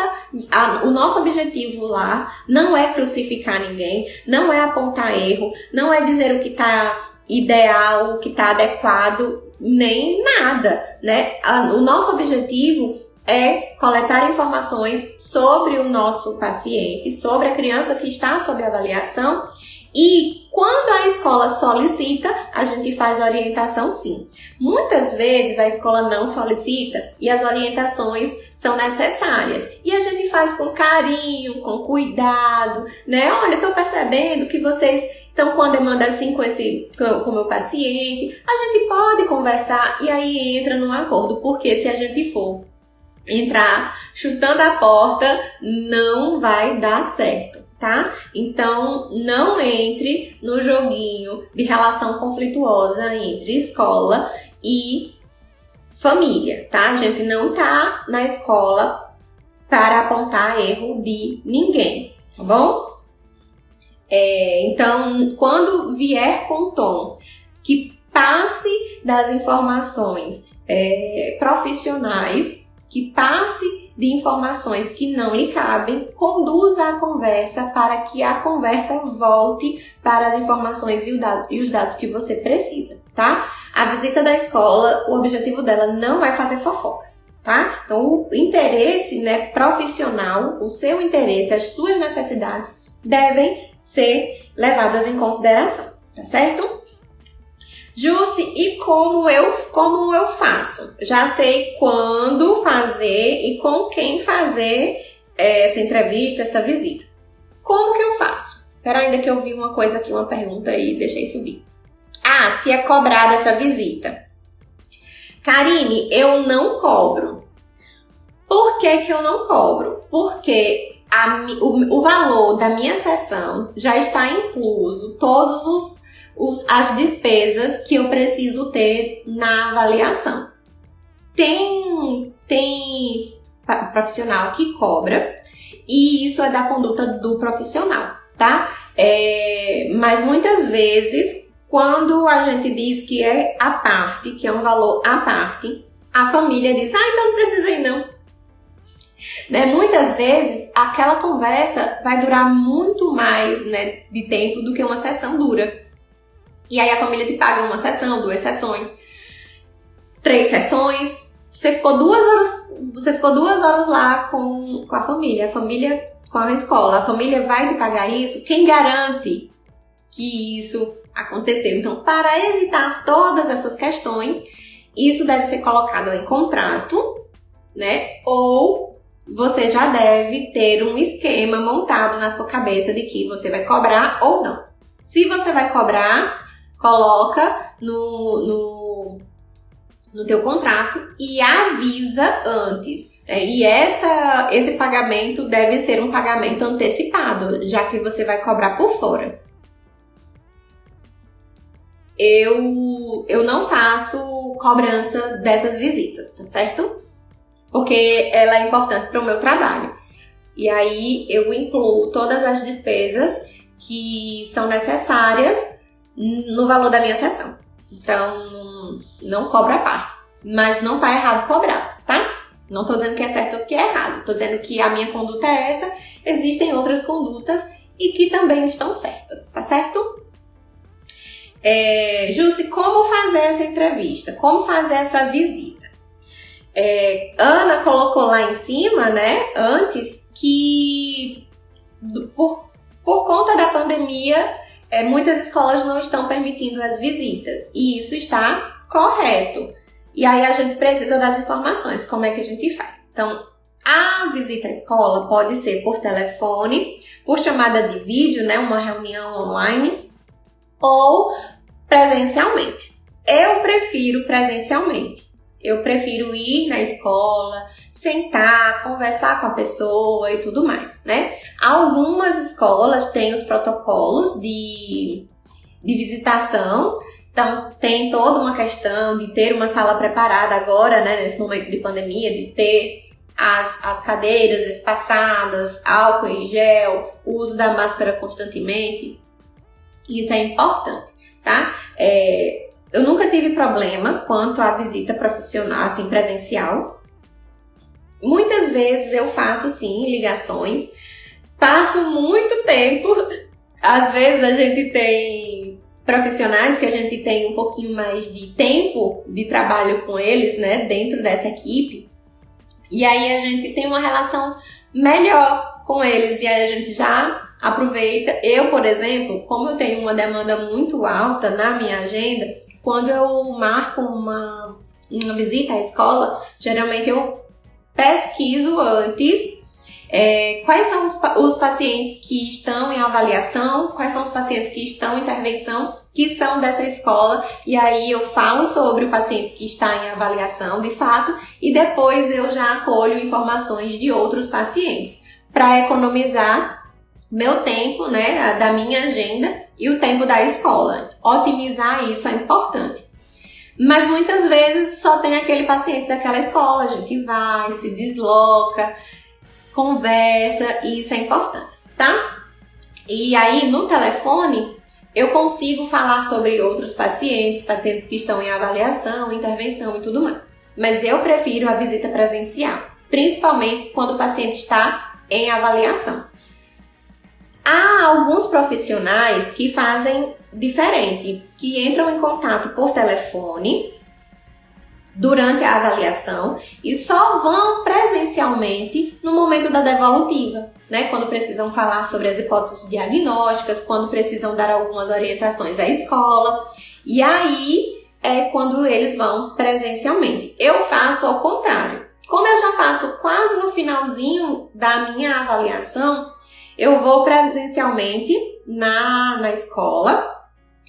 [0.50, 6.04] a, o nosso objetivo lá não é crucificar ninguém, não é apontar erro, não é
[6.04, 11.34] dizer o que está ideal, o que está adequado, nem nada, né?
[11.74, 18.38] O nosso objetivo é coletar informações sobre o nosso paciente, sobre a criança que está
[18.40, 19.48] sob avaliação
[19.94, 24.28] e quando a escola solicita, a gente faz orientação sim.
[24.58, 29.68] Muitas vezes a escola não solicita e as orientações são necessárias.
[29.84, 33.32] E a gente faz com carinho, com cuidado, né?
[33.32, 37.44] Olha, estou percebendo que vocês estão com a demanda assim com esse com o meu
[37.46, 38.42] paciente.
[38.46, 42.64] A gente pode conversar e aí entra num acordo, porque se a gente for
[43.26, 48.14] entrar chutando a porta, não vai dar certo tá?
[48.32, 55.16] Então, não entre no joguinho de relação conflituosa entre escola e
[55.98, 56.92] família, tá?
[56.92, 59.12] A gente não tá na escola
[59.68, 62.86] para apontar erro de ninguém, tá bom?
[64.08, 67.18] É, então, quando vier com tom
[67.64, 68.68] que passe
[69.04, 72.61] das informações é, profissionais,
[72.92, 78.98] que passe de informações que não lhe cabem, conduza a conversa para que a conversa
[78.98, 83.50] volte para as informações e, dados, e os dados que você precisa, tá?
[83.74, 87.06] A visita da escola, o objetivo dela não é fazer fofoca,
[87.42, 87.82] tá?
[87.86, 95.18] Então, o interesse né, profissional, o seu interesse, as suas necessidades devem ser levadas em
[95.18, 96.82] consideração, tá certo?
[97.94, 100.96] Jusce, e como eu, como eu faço?
[101.00, 105.04] Já sei quando fazer e com quem fazer
[105.36, 107.04] essa entrevista, essa visita.
[107.62, 108.66] Como que eu faço?
[108.76, 111.64] Espera ainda que eu vi uma coisa aqui, uma pergunta aí, deixei subir.
[112.24, 114.24] Ah, se é cobrada essa visita.
[115.42, 117.44] Karine, eu não cobro.
[118.48, 120.04] Por que, que eu não cobro?
[120.10, 126.01] Porque a, o, o valor da minha sessão já está incluso todos os
[126.36, 130.50] os, as despesas que eu preciso ter na avaliação.
[131.34, 133.34] Tem, tem
[133.92, 135.40] profissional que cobra
[135.88, 138.76] e isso é da conduta do profissional, tá?
[138.96, 144.62] É, mas muitas vezes, quando a gente diz que é a parte, que é um
[144.62, 148.12] valor à parte, a família diz: ah, então não precisa ir não.
[149.48, 149.66] Né?
[149.66, 155.38] Muitas vezes aquela conversa vai durar muito mais né, de tempo do que uma sessão
[155.38, 155.81] dura.
[156.72, 158.88] E aí a família te paga uma sessão, duas sessões,
[160.22, 161.38] três sessões.
[161.50, 162.50] Você ficou duas horas,
[162.94, 167.00] você ficou duas horas lá com, com a família, a família com a escola.
[167.00, 168.42] A família vai te pagar isso?
[168.46, 169.52] Quem garante
[170.10, 171.78] que isso aconteceu?
[171.78, 174.42] Então, para evitar todas essas questões,
[174.96, 177.26] isso deve ser colocado em contrato,
[177.76, 178.22] né?
[178.24, 183.62] Ou você já deve ter um esquema montado na sua cabeça de que você vai
[183.66, 184.64] cobrar ou não.
[184.94, 186.50] Se você vai cobrar,
[186.82, 189.18] coloca no, no,
[190.12, 193.12] no teu contrato e avisa antes.
[193.24, 198.76] É, e essa, esse pagamento deve ser um pagamento antecipado, já que você vai cobrar
[198.76, 199.40] por fora.
[202.18, 204.18] Eu, eu não faço
[204.60, 207.00] cobrança dessas visitas, tá certo?
[207.70, 209.94] Porque ela é importante para o meu trabalho.
[210.56, 215.71] E aí eu incluo todas as despesas que são necessárias
[216.16, 217.58] no valor da minha sessão.
[217.90, 220.12] Então, não cobra a parte.
[220.44, 222.42] Mas não tá errado cobrar, tá?
[222.68, 224.24] Não tô dizendo que é certo ou que é errado.
[224.24, 225.92] Tô dizendo que a minha conduta é essa.
[226.24, 230.22] Existem outras condutas e que também estão certas, tá certo?
[231.62, 232.32] É,
[232.70, 234.32] como fazer essa entrevista?
[234.32, 235.88] Como fazer essa visita?
[236.74, 241.46] É, Ana colocou lá em cima, né, antes, que
[242.34, 242.70] por,
[243.04, 244.61] por conta da pandemia
[244.92, 249.72] é, muitas escolas não estão permitindo as visitas e isso está correto.
[250.14, 253.08] E aí a gente precisa das informações, como é que a gente faz.
[253.10, 253.50] Então,
[253.84, 259.34] A visita à escola pode ser por telefone, por chamada de vídeo, né, uma reunião
[259.40, 260.12] online,
[260.80, 261.34] ou
[261.88, 262.96] presencialmente.
[263.26, 265.30] Eu prefiro presencialmente.
[265.60, 271.36] Eu prefiro ir na escola, sentar, conversar com a pessoa e tudo mais, né?
[271.62, 275.26] Algumas escolas têm os protocolos de,
[275.84, 276.98] de visitação,
[277.30, 281.78] então tem toda uma questão de ter uma sala preparada agora, né, nesse momento de
[281.78, 289.20] pandemia, de ter as, as cadeiras espaçadas, álcool em gel, uso da máscara constantemente.
[290.08, 291.12] Isso é importante,
[291.44, 291.74] tá?
[291.96, 297.01] É, eu nunca tive problema quanto à visita profissional, assim, presencial.
[298.22, 300.90] Muitas vezes eu faço sim ligações,
[301.58, 303.08] passo muito tempo.
[303.80, 309.24] Às vezes a gente tem profissionais que a gente tem um pouquinho mais de tempo
[309.26, 312.08] de trabalho com eles, né, dentro dessa equipe.
[312.90, 314.56] E aí a gente tem uma relação
[314.94, 318.38] melhor com eles e aí a gente já aproveita.
[318.42, 322.46] Eu, por exemplo, como eu tenho uma demanda muito alta na minha agenda,
[322.82, 324.78] quando eu marco uma,
[325.10, 327.41] uma visita à escola, geralmente eu
[327.94, 329.62] pesquiso antes
[330.12, 334.84] é, quais são os, os, pacientes que estão em avaliação, quais são os pacientes que
[334.84, 339.64] estão em intervenção, que são dessa escola, e aí eu falo sobre o paciente que
[339.64, 345.80] está em avaliação de fato, e depois eu já acolho informações de outros pacientes, para
[345.80, 346.82] economizar
[347.30, 351.08] meu tempo, né, da minha agenda e o tempo da escola.
[351.24, 353.02] Otimizar isso é importante.
[353.78, 358.94] Mas muitas vezes só tem aquele paciente daquela escola, gente vai, se desloca,
[359.72, 362.44] conversa, e isso é importante, tá?
[363.08, 364.76] E aí no telefone
[365.14, 370.54] eu consigo falar sobre outros pacientes, pacientes que estão em avaliação, intervenção e tudo mais.
[370.76, 372.78] Mas eu prefiro a visita presencial,
[373.10, 376.24] principalmente quando o paciente está em avaliação.
[377.64, 383.92] Há alguns profissionais que fazem diferente, que entram em contato por telefone
[385.14, 391.04] durante a avaliação e só vão presencialmente no momento da devolutiva, né?
[391.04, 396.70] Quando precisam falar sobre as hipóteses diagnósticas, quando precisam dar algumas orientações à escola.
[397.04, 400.54] E aí é quando eles vão presencialmente.
[400.58, 402.06] Eu faço ao contrário.
[402.28, 406.32] Como eu já faço quase no finalzinho da minha avaliação,
[406.78, 408.34] eu vou presencialmente
[408.66, 410.41] na, na escola,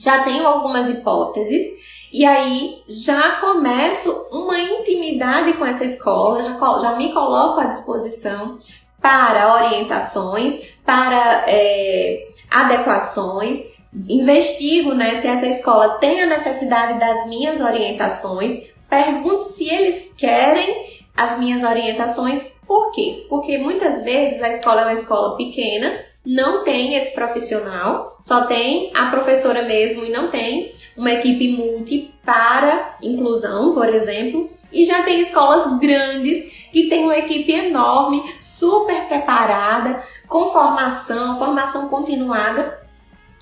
[0.04, 1.64] já tenho algumas hipóteses,
[2.12, 8.58] e aí já começo uma intimidade com essa escola, já, já me coloco à disposição
[9.02, 13.74] para orientações, para é, adequações,
[14.10, 21.04] investigo né, se essa escola tem a necessidade das minhas orientações, pergunto se eles querem
[21.16, 23.26] as minhas orientações por quê?
[23.30, 28.92] Porque muitas vezes a escola é uma escola pequena, não tem esse profissional, só tem
[28.96, 34.50] a professora mesmo e não tem uma equipe multi para inclusão, por exemplo.
[34.72, 41.90] E já tem escolas grandes que tem uma equipe enorme, super preparada, com formação, formação
[41.90, 42.82] continuada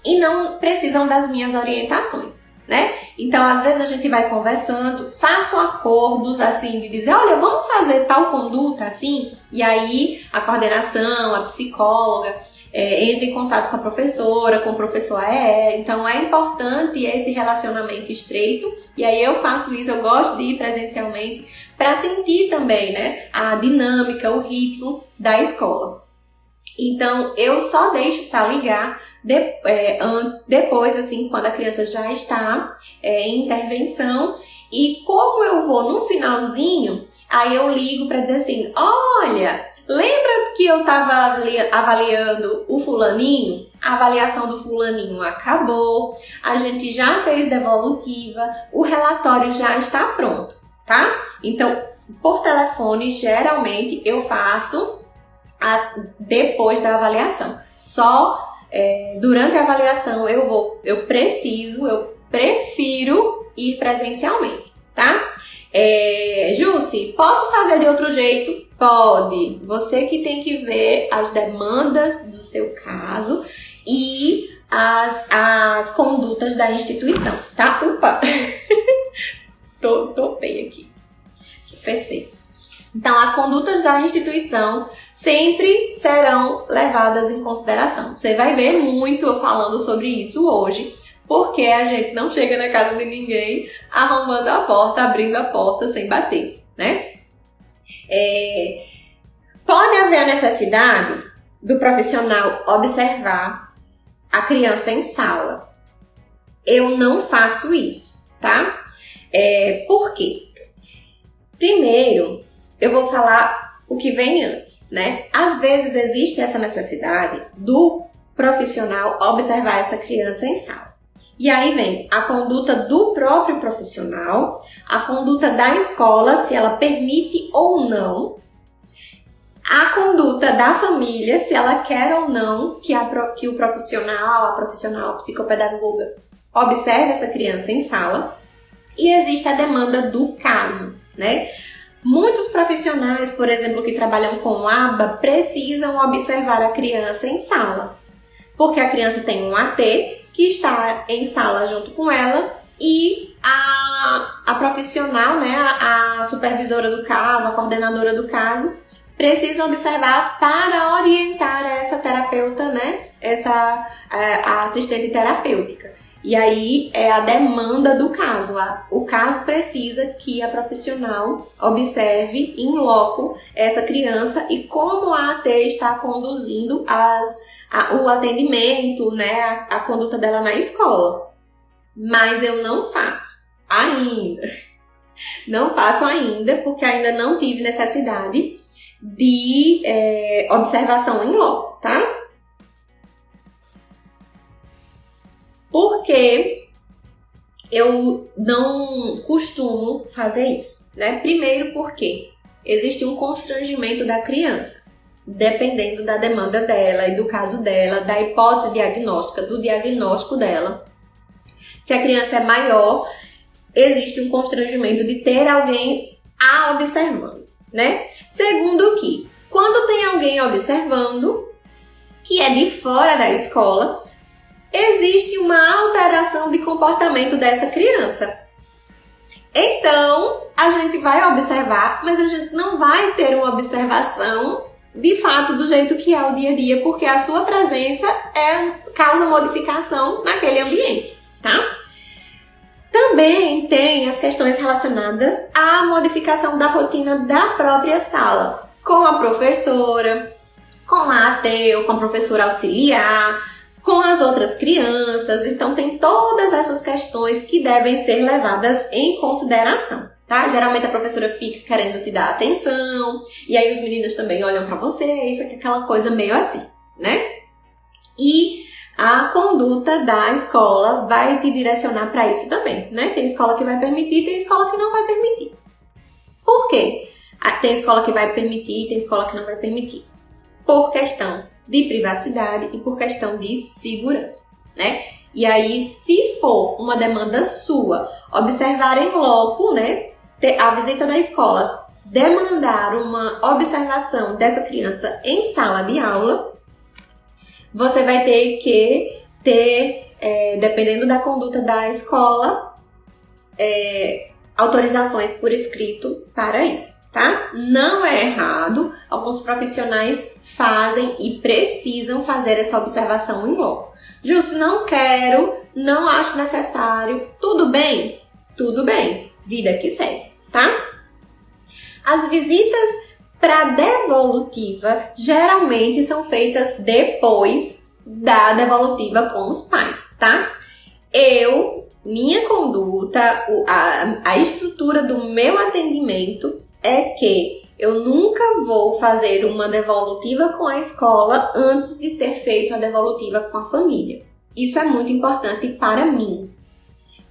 [0.03, 2.93] e não precisam das minhas orientações né?
[3.19, 8.05] Então, às vezes a gente vai conversando, faço acordos assim de dizer, olha, vamos fazer
[8.05, 12.33] tal conduta assim, e aí a coordenação, a psicóloga
[12.73, 17.31] é, entra em contato com a professora, com o professor é, então é importante esse
[17.31, 21.47] relacionamento estreito, e aí eu faço isso, eu gosto de ir presencialmente
[21.77, 26.01] para sentir também, né, a dinâmica, o ritmo da escola.
[26.79, 29.99] Então, eu só deixo para ligar de, é,
[30.47, 34.39] depois, assim, quando a criança já está é, em intervenção.
[34.71, 40.65] E como eu vou no finalzinho, aí eu ligo para dizer assim: olha, lembra que
[40.65, 41.37] eu estava
[41.71, 43.67] avaliando o fulaninho?
[43.81, 50.55] A avaliação do fulaninho acabou, a gente já fez devolutiva, o relatório já está pronto,
[50.85, 51.09] tá?
[51.43, 51.81] Então,
[52.21, 54.99] por telefone, geralmente eu faço
[55.59, 57.59] as, depois da avaliação.
[57.77, 65.33] Só é, durante a avaliação eu vou, eu preciso, eu prefiro ir presencialmente, tá?
[65.73, 66.53] É,
[67.15, 68.67] posso fazer de outro jeito?
[68.81, 69.61] Pode.
[69.63, 73.45] Você que tem que ver as demandas do seu caso
[73.85, 77.79] e as, as condutas da instituição, tá?
[77.85, 78.19] Opa!
[79.79, 80.89] tô, topei aqui.
[81.83, 82.33] Pensei.
[82.95, 88.17] Então, as condutas da instituição sempre serão levadas em consideração.
[88.17, 90.95] Você vai ver muito eu falando sobre isso hoje,
[91.27, 95.87] porque a gente não chega na casa de ninguém arrombando a porta, abrindo a porta
[95.87, 97.20] sem bater, né?
[98.09, 98.85] É...
[99.65, 101.23] Pode haver a necessidade
[101.61, 103.73] do profissional observar
[104.31, 105.73] a criança em sala.
[106.65, 108.85] Eu não faço isso, tá?
[109.31, 110.43] É, por quê?
[111.57, 112.43] Primeiro,
[112.79, 115.25] eu vou falar o que vem antes, né?
[115.33, 120.90] Às vezes existe essa necessidade do profissional observar essa criança em sala.
[121.41, 127.49] E aí vem a conduta do próprio profissional, a conduta da escola, se ela permite
[127.51, 128.37] ou não,
[129.67, 134.51] a conduta da família, se ela quer ou não que, a, que o profissional, a
[134.51, 136.13] profissional psicopedagoga
[136.53, 138.37] observe essa criança em sala,
[138.95, 141.49] e existe a demanda do caso, né?
[142.03, 147.99] Muitos profissionais, por exemplo, que trabalham com aba, precisam observar a criança em sala,
[148.61, 149.77] porque a criança tem um AT
[150.31, 157.03] que está em sala junto com ela e a, a profissional, né, a, supervisora do
[157.03, 158.75] caso, a coordenadora do caso,
[159.17, 165.95] precisa observar para orientar essa terapeuta, né, essa é, a assistente terapêutica.
[166.23, 168.53] E aí é a demanda do caso.
[168.91, 175.47] O caso precisa que a profissional observe em loco essa criança e como a AT
[175.47, 177.39] está conduzindo as,
[177.71, 181.33] a, o atendimento, né, a, a conduta dela na escola.
[181.95, 184.41] Mas eu não faço ainda.
[185.47, 188.59] Não faço ainda, porque ainda não tive necessidade
[188.99, 192.01] de é, observação em loco, tá?
[195.69, 196.67] Porque
[197.71, 201.19] eu não costumo fazer isso, né?
[201.19, 202.31] Primeiro porque
[202.65, 204.90] existe um constrangimento da criança,
[205.35, 210.85] dependendo da demanda dela e do caso dela, da hipótese diagnóstica, do diagnóstico dela.
[211.81, 213.09] Se a criança é maior,
[213.75, 218.07] existe um constrangimento de ter alguém a observando, né?
[218.29, 221.49] Segundo que, quando tem alguém observando,
[222.23, 224.03] que é de fora da escola,
[224.71, 228.37] existe uma alteração de comportamento dessa criança.
[229.53, 235.53] Então, a gente vai observar, mas a gente não vai ter uma observação de fato
[235.53, 240.23] do jeito que é o dia a dia, porque a sua presença é causa modificação
[240.23, 241.77] naquele ambiente, tá?
[242.91, 250.35] Também tem as questões relacionadas à modificação da rotina da própria sala, com a professora,
[250.85, 253.41] com a AT ou com a professora auxiliar,
[253.81, 255.45] com as outras crianças.
[255.45, 260.09] Então, tem todas essas questões que devem ser levadas em consideração.
[260.31, 260.47] Tá?
[260.47, 264.77] Geralmente a professora fica querendo te dar atenção, e aí os meninos também olham para
[264.77, 266.65] você e fica aquela coisa meio assim,
[266.97, 267.41] né?
[268.17, 268.63] E
[268.97, 273.09] a conduta da escola vai te direcionar para isso também, né?
[273.09, 275.53] Tem escola que vai permitir, tem escola que não vai permitir.
[276.45, 277.09] Por quê?
[277.41, 280.05] Ah, tem escola que vai permitir, tem escola que não vai permitir.
[280.65, 284.43] Por questão de privacidade e por questão de segurança,
[284.77, 285.03] né?
[285.35, 290.11] E aí, se for uma demanda sua, observar em loco, né,
[290.59, 296.51] a visita na escola, demandar uma observação dessa criança em sala de aula,
[297.73, 302.75] você vai ter que ter, é, dependendo da conduta da escola,
[303.57, 307.51] é, autorizações por escrito para isso, tá?
[307.53, 313.95] Não é errado, alguns profissionais fazem e precisam fazer essa observação em loco.
[314.23, 318.21] Justo, não quero, não acho necessário, tudo bem?
[318.57, 320.69] Tudo bem, vida que segue, tá?
[322.03, 330.51] As visitas para devolutiva geralmente são feitas depois da devolutiva com os pais, tá?
[331.13, 333.19] Eu, minha conduta,
[333.67, 340.67] a, a estrutura do meu atendimento é que eu nunca vou fazer uma devolutiva com
[340.67, 344.23] a escola antes de ter feito a devolutiva com a família.
[344.55, 346.49] Isso é muito importante para mim.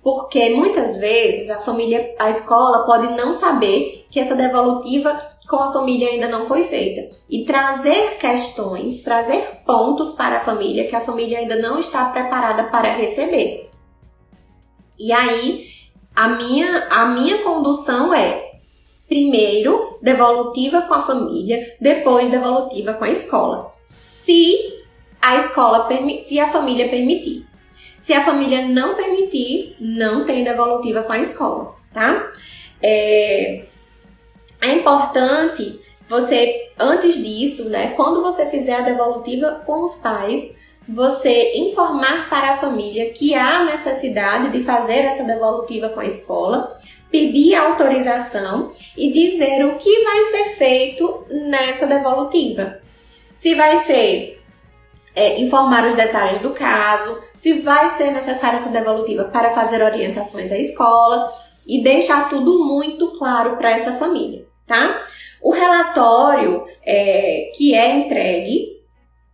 [0.02, 5.72] Porque muitas vezes a família, a escola pode não saber que essa devolutiva com a
[5.72, 7.14] família ainda não foi feita.
[7.28, 12.64] E trazer questões, trazer pontos para a família que a família ainda não está preparada
[12.64, 13.68] para receber.
[14.98, 15.66] E aí,
[16.14, 18.50] a minha, a minha condução é
[19.10, 23.74] Primeiro, devolutiva com a família, depois devolutiva com a escola.
[23.84, 24.54] Se
[25.20, 25.88] a escola
[26.22, 27.44] se a família permitir.
[28.00, 32.32] Se a família não permitir, não tem devolutiva com a escola, tá?
[32.82, 33.66] É,
[34.62, 35.78] é importante
[36.08, 40.56] você, antes disso, né, quando você fizer a devolutiva com os pais,
[40.88, 46.74] você informar para a família que há necessidade de fazer essa devolutiva com a escola
[47.10, 52.80] pedir autorização e dizer o que vai ser feito nessa devolutiva.
[53.30, 54.39] Se vai ser
[55.14, 60.52] é, informar os detalhes do caso, se vai ser necessária essa devolutiva para fazer orientações
[60.52, 61.32] à escola
[61.66, 65.04] e deixar tudo muito claro para essa família, tá?
[65.42, 68.80] O relatório é, que é entregue,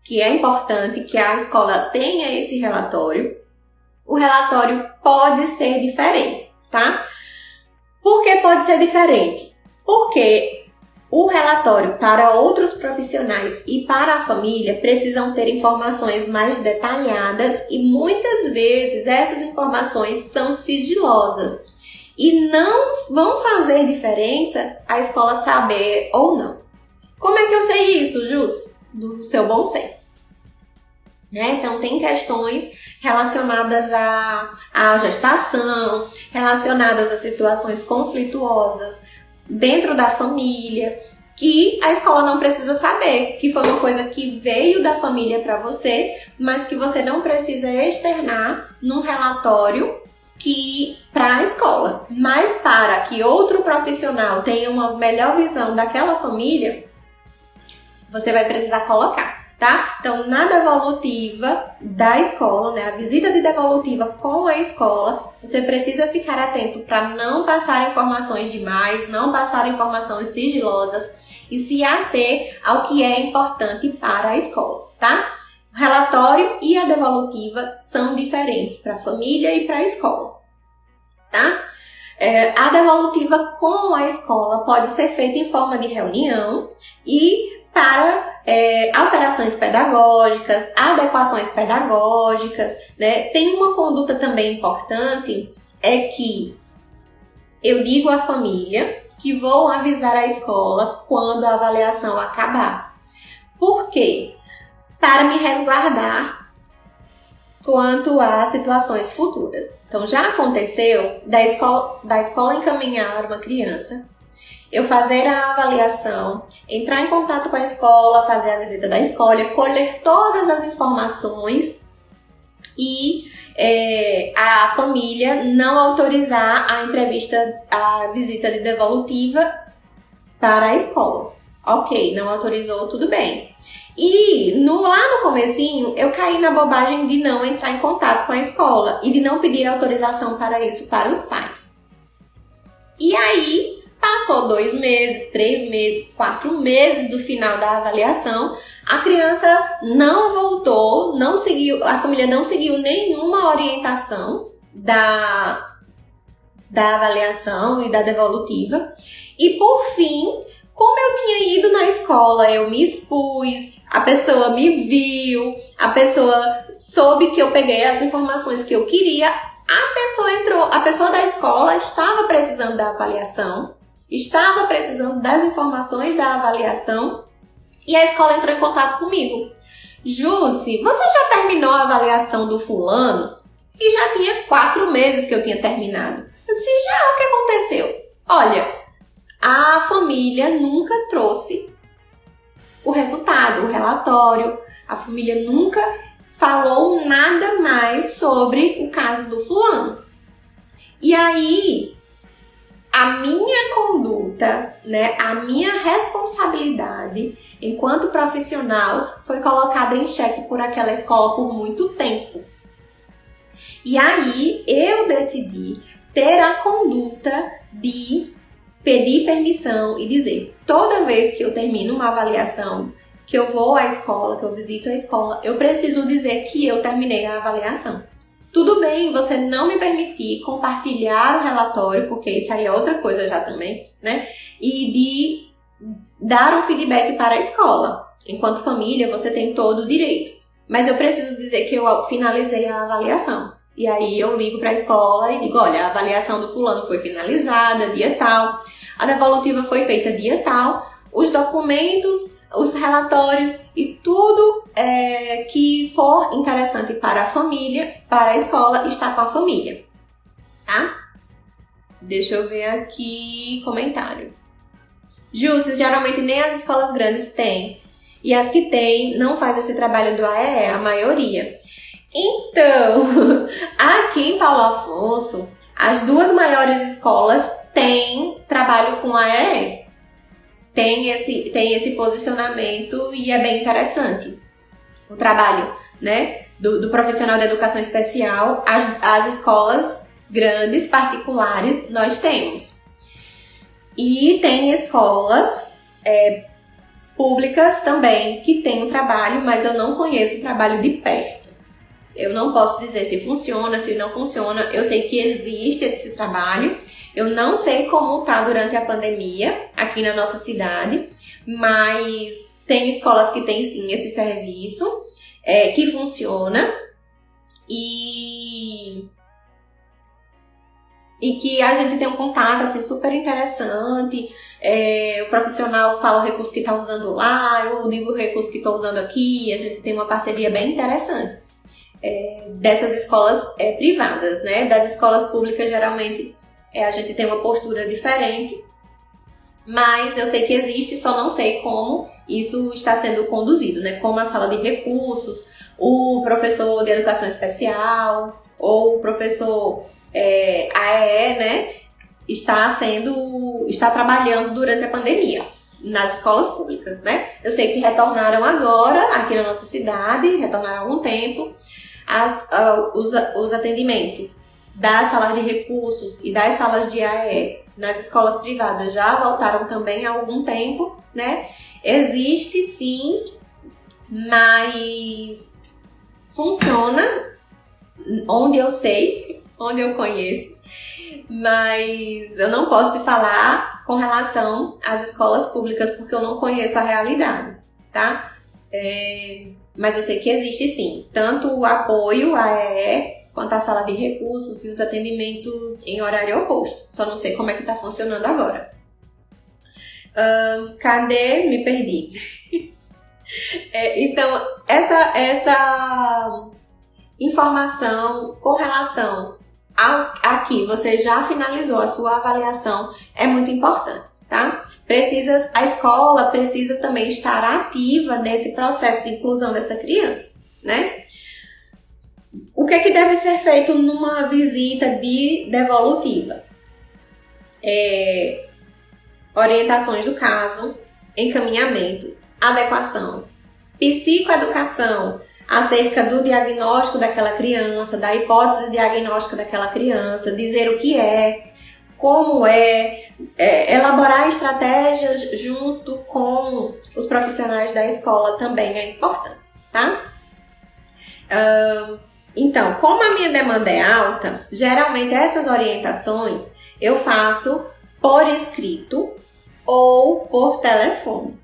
[0.04, 3.36] que é importante que a escola tenha esse relatório,
[4.06, 7.04] o relatório pode ser diferente, tá?
[8.02, 9.52] Por que pode ser diferente?
[9.84, 10.65] Porque
[11.18, 17.78] o relatório para outros profissionais e para a família precisam ter informações mais detalhadas e
[17.78, 21.74] muitas vezes essas informações são sigilosas
[22.18, 26.58] e não vão fazer diferença a escola saber ou não.
[27.18, 28.52] Como é que eu sei isso, Jus?
[28.92, 30.16] Do seu bom senso.
[31.32, 31.52] Né?
[31.52, 39.05] Então, tem questões relacionadas à, à gestação, relacionadas a situações conflituosas
[39.48, 40.98] dentro da família,
[41.36, 45.58] que a escola não precisa saber, que foi uma coisa que veio da família para
[45.58, 50.00] você, mas que você não precisa externar num relatório
[50.38, 56.84] que para a escola, mas para que outro profissional tenha uma melhor visão daquela família,
[58.10, 59.96] você vai precisar colocar, tá?
[60.00, 66.08] Então, na devolutiva da escola, né, a visita de devolutiva com a escola, você precisa
[66.08, 72.86] ficar atento para não passar informações demais, não passar informações sigilosas e se ater ao
[72.86, 75.32] que é importante para a escola, tá?
[75.72, 80.38] O relatório e a devolutiva são diferentes para a família e para a escola,
[81.30, 81.64] tá?
[82.18, 86.70] É, a devolutiva com a escola pode ser feita em forma de reunião
[87.06, 93.24] e para é, alterações pedagógicas, adequações pedagógicas, né?
[93.24, 96.58] Tem uma conduta também importante, é que
[97.62, 102.96] eu digo à família que vou avisar a escola quando a avaliação acabar.
[103.58, 104.34] Por quê?
[104.98, 106.50] Para me resguardar
[107.62, 109.84] quanto a situações futuras.
[109.86, 114.08] Então já aconteceu da escola, da escola encaminhar uma criança,
[114.70, 119.44] eu fazer a avaliação, entrar em contato com a escola, fazer a visita da escola,
[119.50, 121.84] colher todas as informações
[122.76, 129.50] e é, a família não autorizar a entrevista, a visita de devolutiva
[130.38, 131.34] para a escola.
[131.64, 133.54] Ok, não autorizou, tudo bem.
[133.96, 138.32] E no, lá no comecinho, eu caí na bobagem de não entrar em contato com
[138.32, 141.74] a escola e de não pedir autorização para isso para os pais.
[143.00, 149.78] E aí, passou dois meses, três meses, quatro meses do final da avaliação, a criança
[149.82, 155.74] não voltou, não seguiu, a família não seguiu nenhuma orientação da,
[156.70, 158.92] da avaliação e da devolutiva.
[159.38, 160.40] E por fim,
[160.74, 166.66] como eu tinha ido na escola, eu me expus, a pessoa me viu, a pessoa
[166.76, 171.24] soube que eu peguei as informações que eu queria, a pessoa entrou, a pessoa da
[171.24, 173.75] escola estava precisando da avaliação,
[174.10, 177.24] estava precisando das informações da avaliação
[177.86, 179.50] e a escola entrou em contato comigo.
[180.04, 183.36] Jússi, você já terminou a avaliação do fulano?
[183.78, 186.24] E já tinha quatro meses que eu tinha terminado.
[186.46, 188.06] Eu disse, já, o que aconteceu?
[188.28, 188.86] Olha,
[189.40, 191.68] a família nunca trouxe
[192.84, 194.58] o resultado, o relatório.
[194.88, 195.80] A família nunca
[196.28, 200.04] falou nada mais sobre o caso do fulano.
[201.02, 201.95] E aí,
[202.96, 210.94] a minha conduta, né, a minha responsabilidade enquanto profissional foi colocada em xeque por aquela
[210.94, 212.42] escola por muito tempo.
[213.84, 215.78] E aí eu decidi
[216.14, 218.34] ter a conduta de
[218.82, 222.94] pedir permissão e dizer: toda vez que eu termino uma avaliação,
[223.26, 226.80] que eu vou à escola, que eu visito a escola, eu preciso dizer que eu
[226.80, 228.02] terminei a avaliação.
[228.56, 233.28] Tudo bem você não me permitir compartilhar o relatório, porque isso aí é outra coisa
[233.28, 234.26] já também, né?
[234.58, 238.06] E de dar um feedback para a escola.
[238.26, 240.38] Enquanto família, você tem todo o direito.
[240.66, 243.52] Mas eu preciso dizer que eu finalizei a avaliação.
[243.76, 246.98] E aí eu ligo para a escola e digo: olha, a avaliação do fulano foi
[246.98, 248.64] finalizada, dia tal,
[248.98, 256.32] a devolutiva foi feita dia tal, os documentos os relatórios e tudo é, que for
[256.34, 259.84] interessante para a família, para a escola, está com a família,
[260.64, 260.96] tá?
[262.00, 264.32] Deixa eu ver aqui comentário.
[265.32, 267.82] Justus, geralmente nem as escolas grandes têm.
[268.22, 271.58] E as que têm não faz esse trabalho do AEE, a maioria.
[272.14, 273.46] Então,
[273.78, 279.85] aqui em Paulo Afonso, as duas maiores escolas tem trabalho com AEE.
[280.76, 284.38] Tem esse, tem esse posicionamento e é bem interessante.
[285.10, 292.18] O trabalho né, do, do profissional da educação especial, as, as escolas grandes, particulares, nós
[292.18, 292.76] temos.
[293.96, 295.72] E tem escolas
[296.04, 296.44] é,
[297.16, 301.48] públicas também que têm o trabalho, mas eu não conheço o trabalho de perto.
[302.14, 304.70] Eu não posso dizer se funciona, se não funciona.
[304.72, 306.78] Eu sei que existe esse trabalho.
[307.16, 311.08] Eu não sei como está durante a pandemia aqui na nossa cidade,
[311.46, 314.84] mas tem escolas que têm sim esse serviço,
[315.42, 316.70] é, que funciona.
[317.68, 319.08] E
[321.20, 324.30] e que a gente tem um contato assim super interessante.
[324.60, 328.58] É, o profissional fala o recurso que está usando lá, eu digo o recurso que
[328.58, 331.38] estou usando aqui, a gente tem uma parceria bem interessante.
[332.02, 334.66] É, dessas escolas é, privadas, né?
[334.66, 336.36] Das escolas públicas, geralmente,
[336.76, 338.62] é, a gente tem uma postura diferente,
[339.66, 343.98] mas eu sei que existe, só não sei como isso está sendo conduzido, né?
[344.00, 345.46] Como a sala de recursos,
[345.78, 350.68] o professor de educação especial, ou o professor é,
[351.38, 351.74] né?
[352.28, 355.44] está sendo, está trabalhando durante a pandemia
[355.82, 357.30] nas escolas públicas, né?
[357.44, 361.54] Eu sei que retornaram agora aqui na nossa cidade, retornaram há algum tempo,
[362.06, 364.45] as, uh, os, os atendimentos
[364.76, 370.06] das salas de recursos e das salas de AE nas escolas privadas já voltaram também
[370.06, 371.48] há algum tempo, né?
[371.82, 373.32] Existe sim,
[374.08, 375.52] mas
[376.28, 377.02] funciona
[378.28, 380.58] onde eu sei, onde eu conheço,
[381.28, 386.78] mas eu não posso te falar com relação às escolas públicas porque eu não conheço
[386.78, 387.56] a realidade,
[387.90, 388.36] tá?
[388.70, 393.92] É, mas eu sei que existe sim, tanto o apoio EE quanto a sala de
[393.92, 396.86] recursos e os atendimentos em horário oposto.
[396.88, 398.70] Só não sei como é que tá funcionando agora.
[400.80, 401.44] Cadê?
[401.44, 402.18] Me perdi.
[403.74, 406.48] é, então, essa, essa
[407.20, 409.36] informação com relação
[409.76, 414.64] aqui você já finalizou a sua avaliação é muito importante, tá?
[414.86, 420.32] Precisa, a escola precisa também estar ativa nesse processo de inclusão dessa criança,
[420.62, 421.04] né?
[422.54, 426.44] O que é que deve ser feito numa visita de devolutiva?
[427.62, 428.46] É,
[429.34, 430.76] orientações do caso,
[431.16, 433.24] encaminhamentos, adequação,
[433.78, 441.50] psicoeducação, acerca do diagnóstico daquela criança, da hipótese diagnóstica daquela criança, dizer o que é,
[441.96, 449.38] como é, é elaborar estratégias junto com os profissionais da escola também é importante,
[449.72, 450.12] tá?
[451.26, 451.98] Uh,
[452.36, 457.64] então, como a minha demanda é alta, geralmente essas orientações eu faço
[458.00, 459.12] por escrito
[459.64, 461.38] ou por telefone.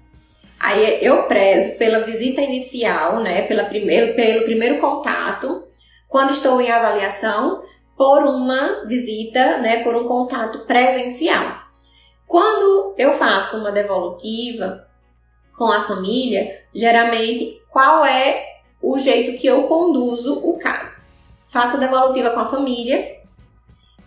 [0.61, 5.65] Aí eu prezo pela visita inicial, né, pela primeiro, pelo primeiro contato,
[6.09, 7.63] quando estou em avaliação,
[7.97, 11.63] por uma visita, né, por um contato presencial.
[12.27, 14.87] Quando eu faço uma devolutiva
[15.57, 18.52] com a família, geralmente qual é
[18.83, 21.03] o jeito que eu conduzo o caso?
[21.47, 23.21] Faço devolutiva com a família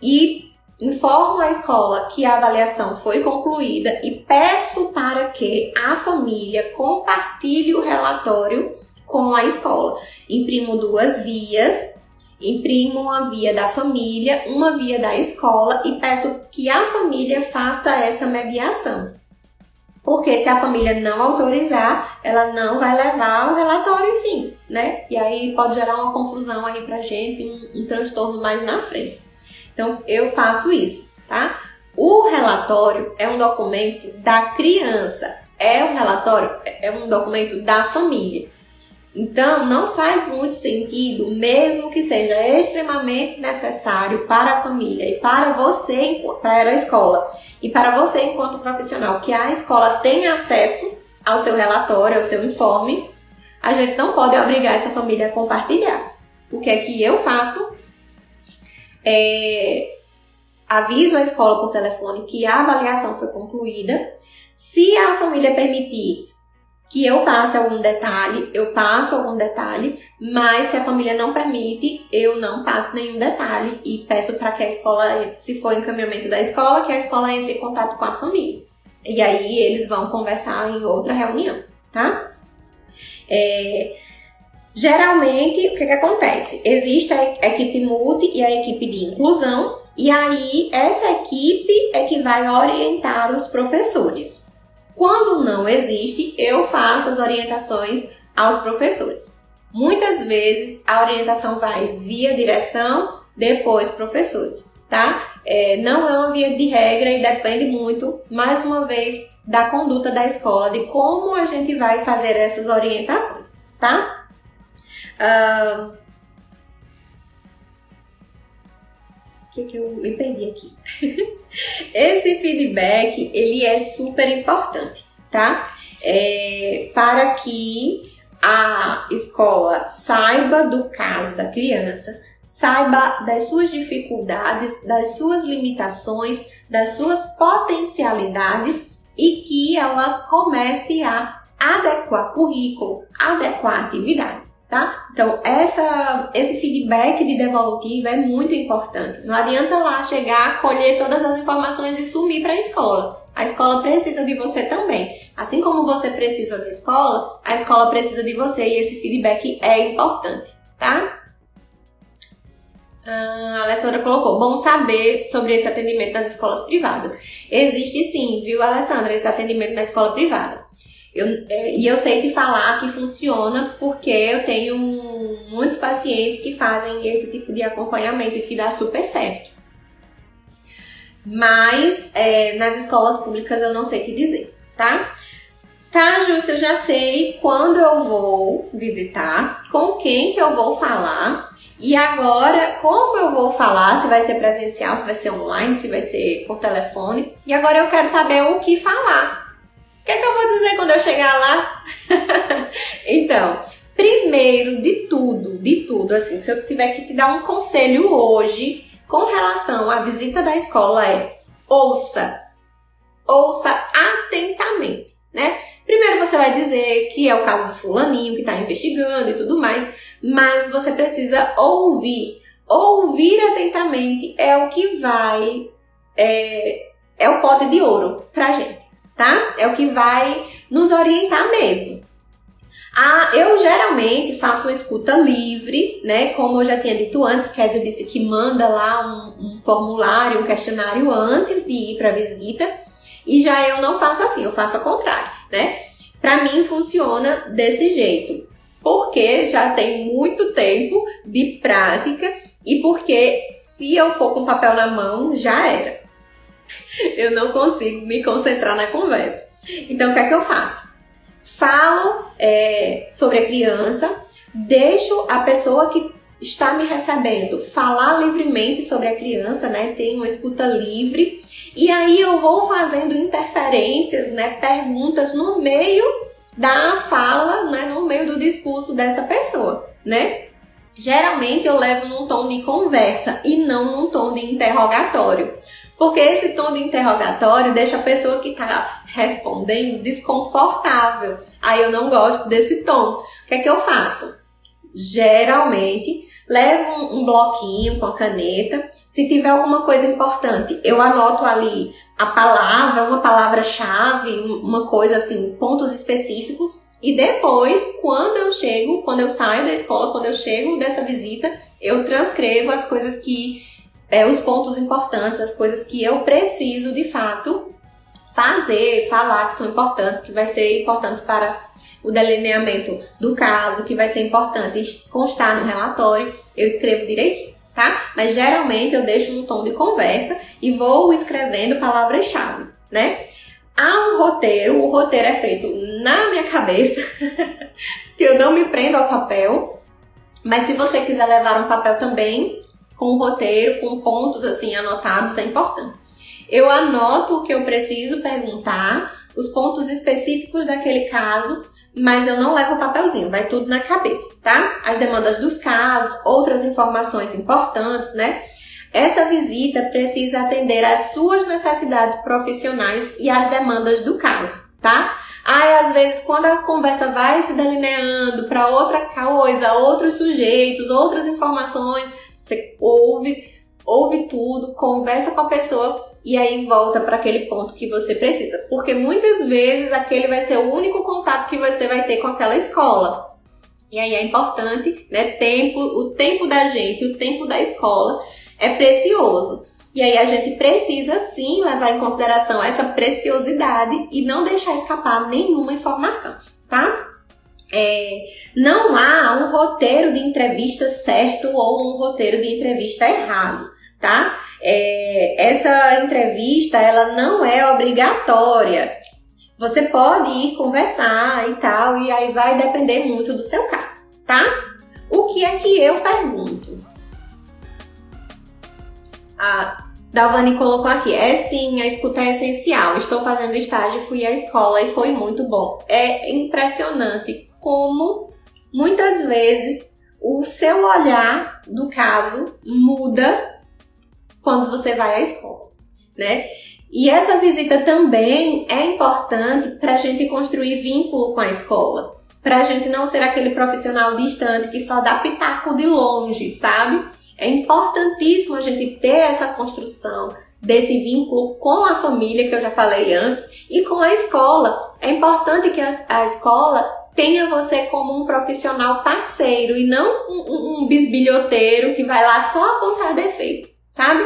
[0.02, 0.46] e
[0.78, 7.74] Informo a escola que a avaliação foi concluída e peço para que a família compartilhe
[7.74, 9.98] o relatório com a escola.
[10.28, 11.98] Imprimo duas vias,
[12.38, 17.96] imprimo uma via da família, uma via da escola e peço que a família faça
[17.96, 19.15] essa mediação.
[20.06, 25.04] Porque se a família não autorizar, ela não vai levar o relatório, enfim, né?
[25.10, 29.20] E aí pode gerar uma confusão aí pra gente, um, um transtorno mais na frente.
[29.74, 31.60] Então, eu faço isso, tá?
[31.96, 38.48] O relatório é um documento da criança, é um relatório, é um documento da família.
[39.16, 45.52] Então, não faz muito sentido, mesmo que seja extremamente necessário para a família e para
[45.52, 51.38] você, para a escola, e para você, enquanto profissional, que a escola tenha acesso ao
[51.38, 53.10] seu relatório, ao seu informe,
[53.62, 56.14] a gente não pode obrigar essa família a compartilhar.
[56.52, 57.76] O que é que eu faço?
[59.06, 59.98] é,
[60.68, 64.14] aviso a escola por telefone que a avaliação foi concluída.
[64.56, 66.28] Se a família permitir
[66.88, 72.06] que eu passe algum detalhe, eu passo algum detalhe, mas se a família não permite,
[72.12, 76.40] eu não passo nenhum detalhe e peço para que a escola, se for encaminhamento da
[76.40, 78.62] escola, que a escola entre em contato com a família.
[79.04, 81.58] E aí eles vão conversar em outra reunião,
[81.92, 82.32] tá?
[83.28, 83.96] É,
[84.76, 86.60] Geralmente, o que, que acontece?
[86.62, 89.78] Existe a equipe multi e a equipe de inclusão.
[89.96, 94.45] E aí, essa equipe é que vai orientar os professores.
[94.96, 99.36] Quando não existe, eu faço as orientações aos professores.
[99.70, 105.34] Muitas vezes a orientação vai via direção, depois professores, tá?
[105.44, 110.10] É, não é uma via de regra e depende muito, mais uma vez, da conduta
[110.10, 114.26] da escola, de como a gente vai fazer essas orientações, tá?
[115.20, 116.05] Uh...
[119.56, 120.72] que, que eu me perdi aqui?
[121.94, 125.70] Esse feedback, ele é super importante, tá?
[126.02, 128.02] É, para que
[128.42, 136.90] a escola saiba do caso da criança, saiba das suas dificuldades, das suas limitações, das
[136.92, 138.82] suas potencialidades
[139.16, 145.06] e que ela comece a adequar currículo, adequar atividade, tá?
[145.12, 149.20] Então, essa, esse feedback de devolutivo é muito importante.
[149.24, 153.26] Não adianta lá chegar, colher todas as informações e sumir para a escola.
[153.34, 155.30] A escola precisa de você também.
[155.36, 159.90] Assim como você precisa da escola, a escola precisa de você e esse feedback é
[159.90, 161.22] importante, tá?
[163.06, 167.16] Ah, a Alessandra colocou, bom saber sobre esse atendimento nas escolas privadas.
[167.50, 170.64] Existe sim, viu, Alessandra, esse atendimento na escola privada.
[171.16, 174.76] Eu, é, e eu sei te falar que funciona porque eu tenho
[175.48, 179.50] muitos pacientes que fazem esse tipo de acompanhamento e que dá super certo.
[181.24, 185.12] Mas é, nas escolas públicas eu não sei te dizer, tá?
[185.90, 191.50] Tá, Júcio, eu já sei quando eu vou visitar, com quem que eu vou falar.
[191.78, 195.88] E agora, como eu vou falar, se vai ser presencial, se vai ser online, se
[195.88, 197.34] vai ser por telefone.
[197.46, 199.45] E agora eu quero saber o que falar.
[200.06, 201.84] Que, é que eu vou dizer quando eu chegar lá?
[203.04, 203.60] então,
[203.96, 208.88] primeiro de tudo, de tudo, assim, se eu tiver que te dar um conselho hoje,
[209.08, 212.40] com relação à visita da escola é ouça.
[213.26, 215.58] Ouça atentamente, né?
[215.84, 219.58] Primeiro você vai dizer que é o caso do fulaninho que está investigando e tudo
[219.58, 219.88] mais,
[220.22, 222.40] mas você precisa ouvir.
[222.68, 225.68] Ouvir atentamente é o que vai.
[226.16, 228.85] É, é o pote de ouro pra gente,
[229.16, 229.54] tá?
[229.58, 232.04] É o que vai nos orientar mesmo.
[232.98, 236.32] Ah, eu geralmente faço uma escuta livre, né?
[236.32, 239.06] Como eu já tinha dito antes, Kézia disse que manda lá
[239.38, 242.66] um, um formulário, um questionário antes de ir para a visita.
[243.26, 245.78] E já eu não faço assim, eu faço ao contrário, né?
[246.22, 248.48] Para mim funciona desse jeito,
[248.82, 252.32] porque já tem muito tempo de prática
[252.64, 256.05] e porque se eu for com papel na mão, já era.
[257.16, 259.44] Eu não consigo me concentrar na conversa.
[259.88, 260.96] Então, o que é que eu faço?
[261.56, 269.08] falo é, sobre a criança, deixo a pessoa que está me recebendo falar livremente sobre
[269.08, 269.94] a criança, né?
[269.96, 271.42] Tem uma escuta livre.
[271.74, 274.58] E aí eu vou fazendo interferências, né?
[274.60, 276.04] Perguntas no meio
[276.56, 277.86] da fala, né?
[277.86, 280.46] No meio do discurso dessa pessoa, né?
[280.94, 285.54] Geralmente eu levo num tom de conversa e não num tom de interrogatório.
[285.98, 291.38] Porque esse tom de interrogatório deixa a pessoa que está respondendo desconfortável.
[291.62, 293.14] Aí eu não gosto desse tom.
[293.14, 294.44] O que é que eu faço?
[294.94, 298.90] Geralmente, levo um, um bloquinho com a caneta.
[299.08, 305.56] Se tiver alguma coisa importante, eu anoto ali a palavra, uma palavra-chave, uma coisa assim,
[305.58, 306.86] pontos específicos.
[307.02, 311.60] E depois, quando eu chego, quando eu saio da escola, quando eu chego dessa visita,
[311.80, 313.62] eu transcrevo as coisas que
[314.10, 317.74] é, os pontos importantes, as coisas que eu preciso de fato
[318.34, 321.58] fazer, falar que são importantes, que vai ser importantes para
[322.02, 328.12] o delineamento do caso, que vai ser importante constar no relatório, eu escrevo direitinho, tá?
[328.14, 333.26] Mas geralmente eu deixo no tom de conversa e vou escrevendo palavras-chave, né?
[333.76, 335.68] Há um roteiro, o roteiro é feito
[336.02, 337.00] na minha cabeça,
[338.16, 339.82] que eu não me prendo ao papel,
[340.44, 342.65] mas se você quiser levar um papel também,
[342.96, 345.94] com o roteiro, com pontos assim anotados, é importante.
[346.48, 352.54] Eu anoto o que eu preciso perguntar, os pontos específicos daquele caso, mas eu não
[352.54, 354.80] levo o papelzinho, vai tudo na cabeça, tá?
[354.84, 358.42] As demandas dos casos, outras informações importantes, né?
[358.92, 365.18] Essa visita precisa atender às suas necessidades profissionais e às demandas do caso, tá?
[365.44, 371.26] Aí, às vezes, quando a conversa vai se delineando para outra coisa, outros sujeitos, outras
[371.26, 372.04] informações,
[372.38, 373.52] você ouve,
[373.84, 378.58] ouve tudo, conversa com a pessoa e aí volta para aquele ponto que você precisa.
[378.68, 382.56] Porque muitas vezes aquele vai ser o único contato que você vai ter com aquela
[382.56, 383.36] escola.
[383.92, 385.32] E aí é importante, né?
[385.32, 388.20] Tempo, o tempo da gente, o tempo da escola
[388.58, 389.66] é precioso.
[389.94, 395.28] E aí a gente precisa sim levar em consideração essa preciosidade e não deixar escapar
[395.28, 396.36] nenhuma informação,
[396.68, 397.15] tá?
[397.72, 403.68] É, não há um roteiro de entrevista certo ou um roteiro de entrevista errado,
[404.00, 404.38] tá?
[404.62, 408.96] É, essa entrevista ela não é obrigatória.
[409.58, 414.44] Você pode ir conversar e tal, e aí vai depender muito do seu caso, tá?
[415.10, 416.84] O que é que eu pergunto?
[419.38, 422.96] A Dalvani colocou aqui: é sim, a escuta é essencial.
[422.96, 425.84] Estou fazendo estágio, fui à escola e foi muito bom.
[425.88, 428.32] É impressionante como
[428.72, 429.90] muitas vezes
[430.22, 433.60] o seu olhar do caso muda
[434.40, 435.72] quando você vai à escola,
[436.16, 436.44] né?
[436.92, 442.58] E essa visita também é importante para a gente construir vínculo com a escola, para
[442.58, 447.04] a gente não ser aquele profissional distante que só dá pitaco de longe, sabe?
[447.36, 452.70] É importantíssimo a gente ter essa construção desse vínculo com a família que eu já
[452.70, 454.92] falei antes e com a escola.
[455.00, 460.82] É importante que a, a escola tenha você como um profissional parceiro e não um,
[460.82, 464.22] um, bisbilhoteiro que vai lá só apontar defeito, sabe?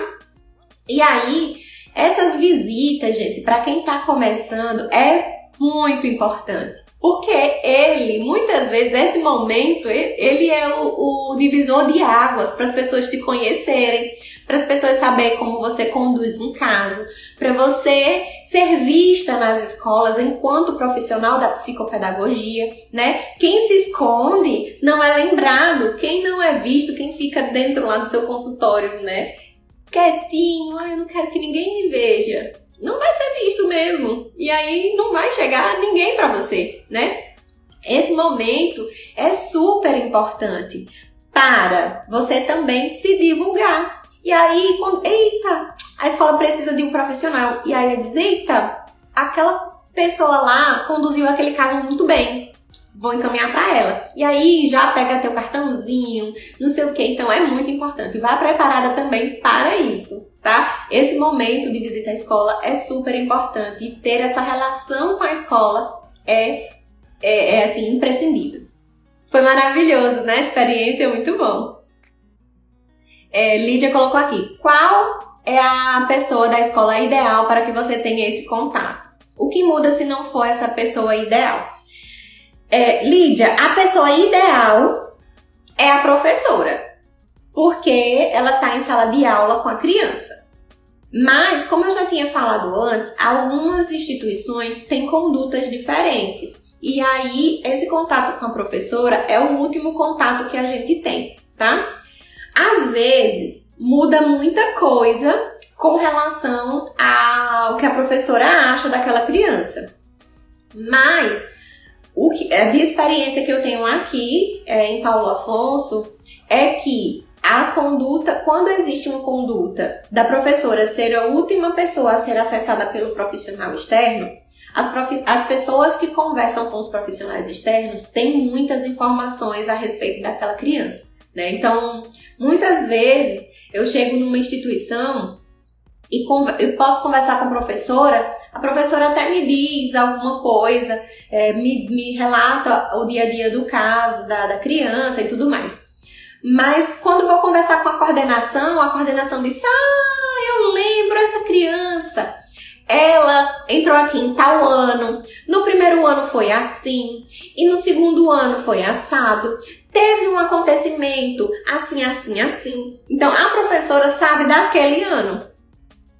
[0.88, 1.56] E aí,
[1.94, 6.82] essas visitas, gente, para quem está começando, é muito importante.
[7.00, 7.30] Porque
[7.64, 13.08] ele, muitas vezes, esse momento, ele é o, o divisor de águas para as pessoas
[13.08, 14.12] te conhecerem,
[14.50, 17.00] para as pessoas saberem como você conduz um caso,
[17.38, 23.26] para você ser vista nas escolas enquanto profissional da psicopedagogia, né?
[23.38, 28.08] Quem se esconde não é lembrado, quem não é visto, quem fica dentro lá do
[28.08, 29.36] seu consultório, né?
[29.88, 34.32] Quietinho, ah, eu não quero que ninguém me veja não vai ser visto mesmo.
[34.38, 37.34] E aí não vai chegar ninguém para você, né?
[37.86, 40.86] Esse momento é super importante
[41.30, 43.99] para você também se divulgar.
[44.24, 47.62] E aí, quando, eita, a escola precisa de um profissional.
[47.64, 52.52] E aí diz, eita, aquela pessoa lá conduziu aquele caso muito bem.
[52.94, 54.10] Vou encaminhar para ela.
[54.14, 57.02] E aí já pega teu cartãozinho, não sei o que.
[57.02, 58.18] Então é muito importante.
[58.18, 60.86] Vá preparada também para isso tá?
[60.90, 65.32] Esse momento de visita à escola é super importante e ter essa relação com a
[65.32, 66.70] escola é,
[67.22, 68.62] é, é assim, imprescindível.
[69.26, 70.42] Foi maravilhoso, né?
[70.42, 71.79] Experiência é muito bom.
[73.32, 78.28] É, Lídia colocou aqui: qual é a pessoa da escola ideal para que você tenha
[78.28, 79.10] esse contato?
[79.36, 81.78] O que muda se não for essa pessoa ideal?
[82.70, 85.16] É, Lídia, a pessoa ideal
[85.76, 86.90] é a professora
[87.52, 90.34] porque ela está em sala de aula com a criança.
[91.12, 96.76] Mas, como eu já tinha falado antes, algumas instituições têm condutas diferentes.
[96.80, 101.36] E aí, esse contato com a professora é o último contato que a gente tem,
[101.56, 101.99] tá?
[102.54, 109.94] Às vezes, muda muita coisa com relação ao que a professora acha daquela criança.
[110.74, 111.46] Mas,
[112.14, 116.16] o que, a experiência que eu tenho aqui é, em Paulo Afonso
[116.48, 122.18] é que a conduta, quando existe uma conduta da professora ser a última pessoa a
[122.18, 124.30] ser acessada pelo profissional externo,
[124.74, 124.86] as,
[125.26, 131.09] as pessoas que conversam com os profissionais externos têm muitas informações a respeito daquela criança.
[131.34, 131.52] Né?
[131.52, 132.04] Então,
[132.38, 135.40] muitas vezes eu chego numa instituição
[136.10, 136.26] e
[136.58, 141.00] eu posso conversar com a professora, a professora até me diz alguma coisa,
[141.30, 145.48] é, me, me relata o dia a dia do caso, da, da criança e tudo
[145.48, 145.78] mais.
[146.42, 152.34] Mas quando vou conversar com a coordenação, a coordenação diz: Ah, eu lembro essa criança.
[152.88, 155.22] Ela entrou aqui em tal ano.
[155.46, 157.24] No primeiro ano foi assim.
[157.56, 159.56] E no segundo ano foi assado.
[159.92, 163.00] Teve um acontecimento assim, assim, assim.
[163.08, 165.48] Então a professora sabe daquele ano.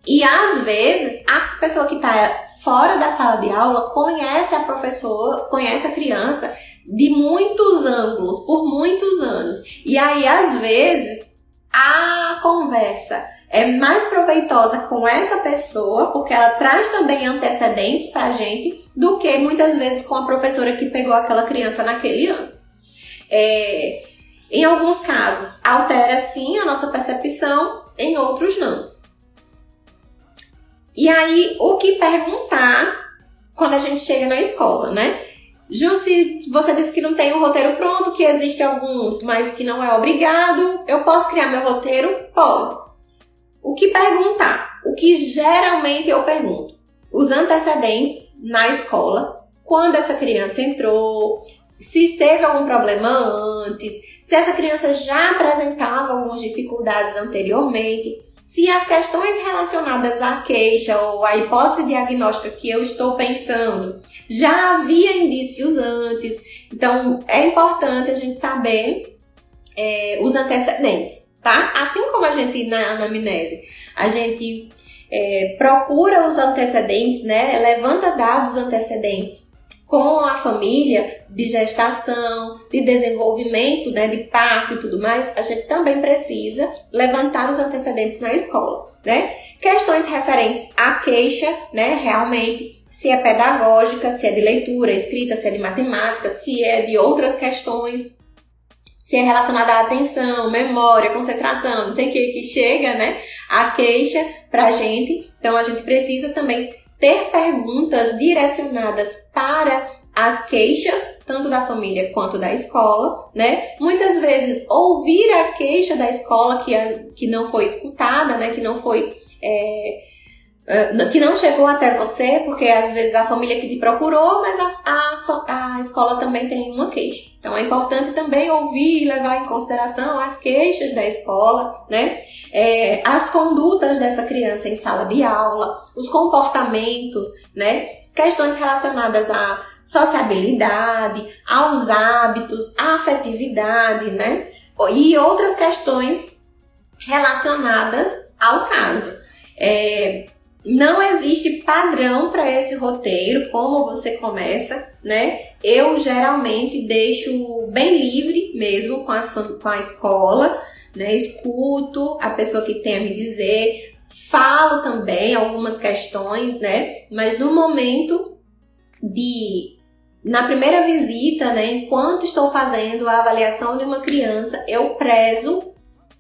[0.07, 5.45] E às vezes a pessoa que está fora da sala de aula conhece a professora,
[5.45, 6.53] conhece a criança
[6.87, 9.61] de muitos ângulos, por muitos anos.
[9.85, 11.41] E aí, às vezes,
[11.73, 18.85] a conversa é mais proveitosa com essa pessoa, porque ela traz também antecedentes pra gente,
[18.97, 22.60] do que muitas vezes com a professora que pegou aquela criança naquele ano.
[23.31, 24.03] É,
[24.51, 28.91] em alguns casos, altera sim a nossa percepção, em outros não.
[30.97, 33.11] E aí, o que perguntar
[33.55, 35.21] quando a gente chega na escola, né?
[35.71, 39.63] Ju, se você disse que não tem um roteiro pronto, que existe alguns, mas que
[39.63, 42.27] não é obrigado, eu posso criar meu roteiro?
[42.35, 42.81] Pode.
[43.63, 44.81] O que perguntar?
[44.85, 46.75] O que geralmente eu pergunto?
[47.13, 51.41] Os antecedentes na escola, quando essa criança entrou,
[51.81, 53.09] se teve algum problema
[53.67, 61.01] antes, se essa criança já apresentava algumas dificuldades anteriormente, se as questões relacionadas à queixa
[61.01, 66.67] ou à hipótese diagnóstica que eu estou pensando já havia indícios antes.
[66.73, 69.19] Então, é importante a gente saber
[69.77, 71.73] é, os antecedentes, tá?
[71.77, 73.63] Assim como a gente na anamnese,
[73.97, 74.69] a gente
[75.11, 77.59] é, procura os antecedentes, né?
[77.59, 79.50] Levanta dados antecedentes
[79.91, 85.63] com a família de gestação, de desenvolvimento, né, de parto e tudo mais, a gente
[85.63, 89.35] também precisa levantar os antecedentes na escola, né?
[89.61, 95.49] Questões referentes à queixa, né, realmente, se é pedagógica, se é de leitura, escrita, se
[95.49, 98.17] é de matemática, se é de outras questões,
[99.03, 103.73] se é relacionada à atenção, memória, concentração, não sei o que, que chega, né, a
[103.73, 105.29] queixa pra gente.
[105.41, 112.39] Então a gente precisa também ter perguntas direcionadas para as queixas, tanto da família quanto
[112.39, 113.71] da escola, né?
[113.81, 118.51] Muitas vezes ouvir a queixa da escola que, as, que não foi escutada, né?
[118.51, 119.17] Que não foi.
[119.43, 120.01] É,
[121.11, 124.73] que não chegou até você, porque às vezes a família que te procurou, mas a,
[124.85, 127.31] a, a escola também tem uma queixa.
[127.41, 132.23] Então é importante também ouvir e levar em consideração as queixas da escola, né?
[132.53, 137.89] É, as condutas dessa criança em sala de aula, os comportamentos, né?
[138.15, 144.47] Questões relacionadas à sociabilidade, aos hábitos, à afetividade, né?
[144.93, 146.39] E outras questões
[146.99, 149.13] relacionadas ao caso.
[149.59, 150.27] É,
[150.65, 155.41] não existe padrão para esse roteiro, como você começa, né?
[155.65, 160.63] Eu geralmente deixo bem livre mesmo com, as, com a escola,
[160.95, 161.15] né?
[161.17, 163.97] Escuto a pessoa que tem a me dizer,
[164.29, 167.05] falo também algumas questões, né?
[167.11, 168.37] Mas no momento
[169.03, 169.79] de
[170.23, 175.73] na primeira visita, né, enquanto estou fazendo a avaliação de uma criança, eu prezo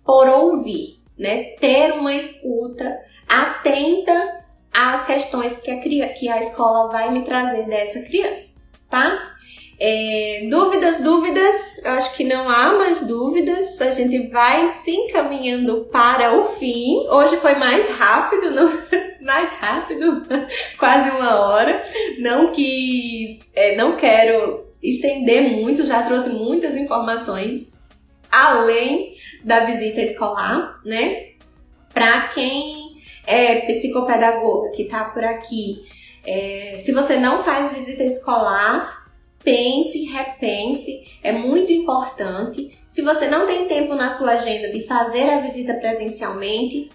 [0.02, 1.54] por ouvir, né?
[1.60, 2.96] Ter uma escuta
[3.30, 4.40] atenta
[4.72, 5.78] às questões que a,
[6.08, 9.36] que a escola vai me trazer dessa criança, tá?
[9.82, 15.86] É, dúvidas, dúvidas, eu acho que não há mais dúvidas, a gente vai se encaminhando
[15.90, 17.06] para o fim.
[17.08, 18.70] Hoje foi mais rápido, não,
[19.22, 20.26] mais rápido,
[20.78, 21.82] quase uma hora.
[22.18, 27.72] Não quis, é, não quero estender muito, já trouxe muitas informações
[28.30, 31.30] além da visita escolar, né?
[31.92, 32.79] Para quem
[33.30, 35.84] é psicopedagoga que tá por aqui,
[36.26, 39.06] é, se você não faz visita escolar,
[39.42, 42.78] pense, repense, é muito importante.
[42.88, 46.90] Se você não tem tempo na sua agenda de fazer a visita presencialmente,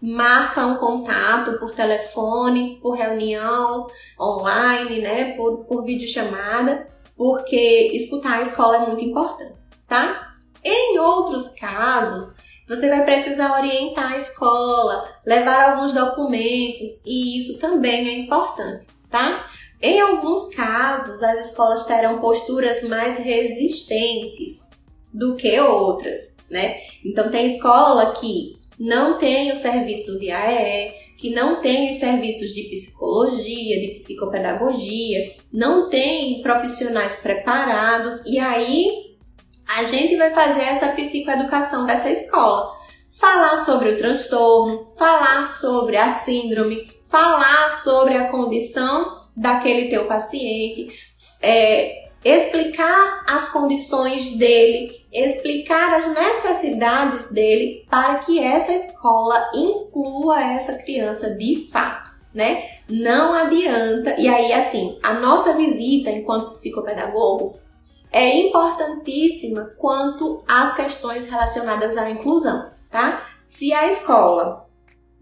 [0.00, 3.88] marca um contato por telefone, por reunião
[4.20, 9.54] online, né, por, por videochamada, porque escutar a escola é muito importante,
[9.88, 10.28] tá?
[10.62, 12.36] Em outros casos,
[12.68, 19.46] você vai precisar orientar a escola, levar alguns documentos e isso também é importante, tá?
[19.80, 24.70] Em alguns casos, as escolas terão posturas mais resistentes
[25.12, 26.76] do que outras, né?
[27.04, 32.52] Então tem escola que não tem o serviço de AE, que não tem os serviços
[32.54, 39.07] de psicologia, de psicopedagogia, não tem profissionais preparados e aí
[39.68, 42.76] a gente vai fazer essa psicoeducação dessa escola.
[43.20, 50.88] Falar sobre o transtorno, falar sobre a síndrome, falar sobre a condição daquele teu paciente,
[51.42, 60.74] é, explicar as condições dele, explicar as necessidades dele para que essa escola inclua essa
[60.74, 62.64] criança de fato, né?
[62.88, 64.14] Não adianta.
[64.18, 67.67] E aí, assim, a nossa visita enquanto psicopedagogos
[68.12, 73.22] é importantíssima quanto às questões relacionadas à inclusão, tá?
[73.42, 74.66] Se a escola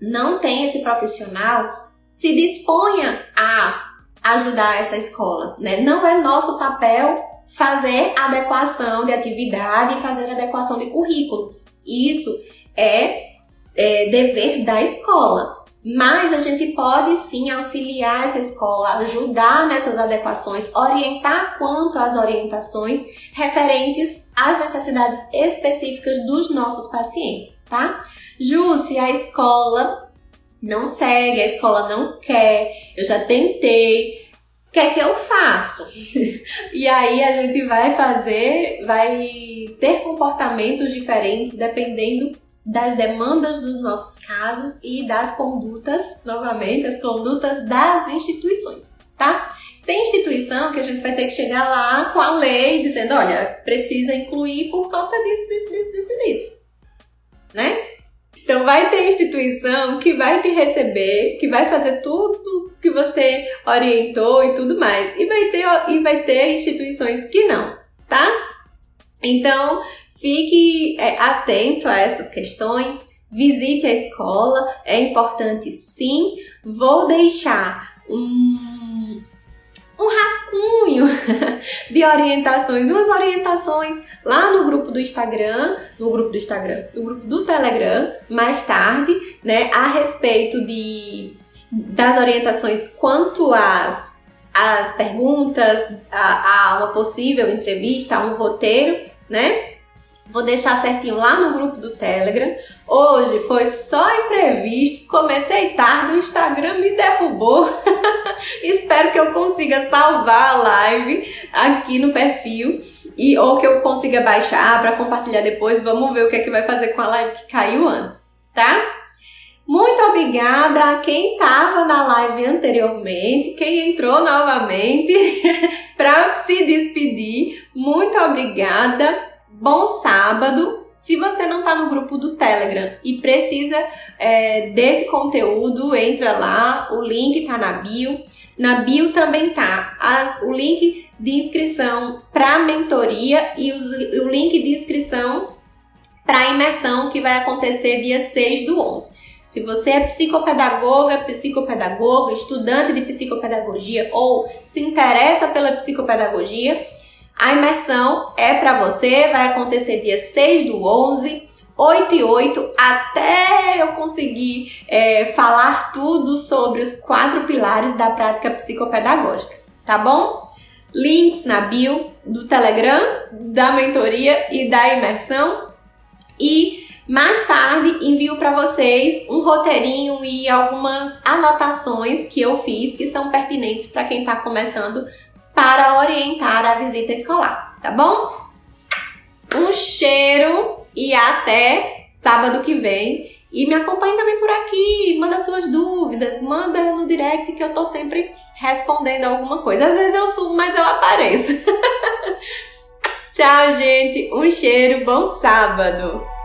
[0.00, 3.92] não tem esse profissional, se disponha a
[4.22, 5.80] ajudar essa escola, né?
[5.80, 11.54] Não é nosso papel fazer adequação de atividade fazer adequação de currículo.
[11.86, 12.30] Isso
[12.76, 13.36] é,
[13.76, 15.55] é dever da escola.
[15.94, 23.04] Mas a gente pode sim auxiliar essa escola, ajudar nessas adequações, orientar quanto às orientações
[23.32, 28.02] referentes às necessidades específicas dos nossos pacientes, tá?
[28.40, 30.10] Ju, se a escola
[30.60, 34.26] não segue, a escola não quer, eu já tentei,
[34.66, 35.86] o que é que eu faço?
[36.74, 39.24] e aí a gente vai fazer, vai
[39.78, 42.36] ter comportamentos diferentes dependendo
[42.66, 49.56] das demandas dos nossos casos e das condutas, novamente, as condutas das instituições, tá?
[49.84, 53.62] Tem instituição que a gente vai ter que chegar lá com a lei dizendo, olha,
[53.64, 56.50] precisa incluir por conta disso, disso, disso, disso, disso,
[57.54, 57.78] né?
[58.42, 64.42] Então vai ter instituição que vai te receber, que vai fazer tudo que você orientou
[64.44, 65.16] e tudo mais.
[65.16, 67.76] E vai ter, e vai ter instituições que não,
[68.08, 68.28] tá?
[69.22, 69.82] Então
[70.18, 73.14] fique é, atento a essas questões.
[73.30, 76.36] Visite a escola, é importante sim.
[76.64, 79.22] Vou deixar um,
[79.98, 81.06] um rascunho
[81.90, 87.26] de orientações, umas orientações lá no grupo do Instagram, no grupo do Instagram, no grupo
[87.26, 91.34] do Telegram, mais tarde, né, a respeito de
[91.72, 94.16] das orientações quanto às
[94.58, 98.98] as perguntas, a, a uma possível entrevista, a um roteiro,
[99.28, 99.75] né?
[100.30, 102.54] Vou deixar certinho lá no grupo do Telegram.
[102.86, 107.68] Hoje foi só imprevisto, comecei tarde, o Instagram me derrubou.
[108.62, 112.82] Espero que eu consiga salvar a live aqui no perfil
[113.16, 115.82] e ou que eu consiga baixar para compartilhar depois.
[115.82, 118.94] Vamos ver o que é que vai fazer com a live que caiu antes, tá?
[119.66, 125.12] Muito obrigada a quem estava na live anteriormente, quem entrou novamente
[125.96, 127.66] para se despedir.
[127.74, 129.35] Muito obrigada.
[129.58, 130.84] Bom sábado.
[130.98, 133.82] Se você não está no grupo do Telegram e precisa
[134.18, 138.20] é, desse conteúdo, entra lá, o link está na bio.
[138.58, 144.62] Na bio também tá as, o link de inscrição para mentoria e os, o link
[144.62, 145.54] de inscrição
[146.26, 149.16] para imersão que vai acontecer dia 6 do 11.
[149.46, 156.86] Se você é psicopedagoga, psicopedagoga, estudante de psicopedagogia ou se interessa pela psicopedagogia,
[157.38, 163.82] a imersão é para você, vai acontecer dia 6 do 11, 8 e 8, até
[163.82, 169.54] eu conseguir é, falar tudo sobre os quatro pilares da prática psicopedagógica,
[169.84, 170.50] tá bom?
[170.94, 173.02] Links na bio do Telegram,
[173.32, 175.68] da mentoria e da imersão.
[176.40, 183.06] E mais tarde envio para vocês um roteirinho e algumas anotações que eu fiz que
[183.06, 185.06] são pertinentes para quem está começando
[185.56, 188.46] para orientar a visita escolar, tá bom?
[189.54, 193.34] Um cheiro e até sábado que vem.
[193.50, 197.86] E me acompanhe também por aqui, manda suas dúvidas, manda no direct que eu tô
[197.86, 199.86] sempre respondendo alguma coisa.
[199.86, 201.52] Às vezes eu subo, mas eu apareço.
[203.32, 204.30] Tchau, gente.
[204.34, 206.35] Um cheiro, bom sábado.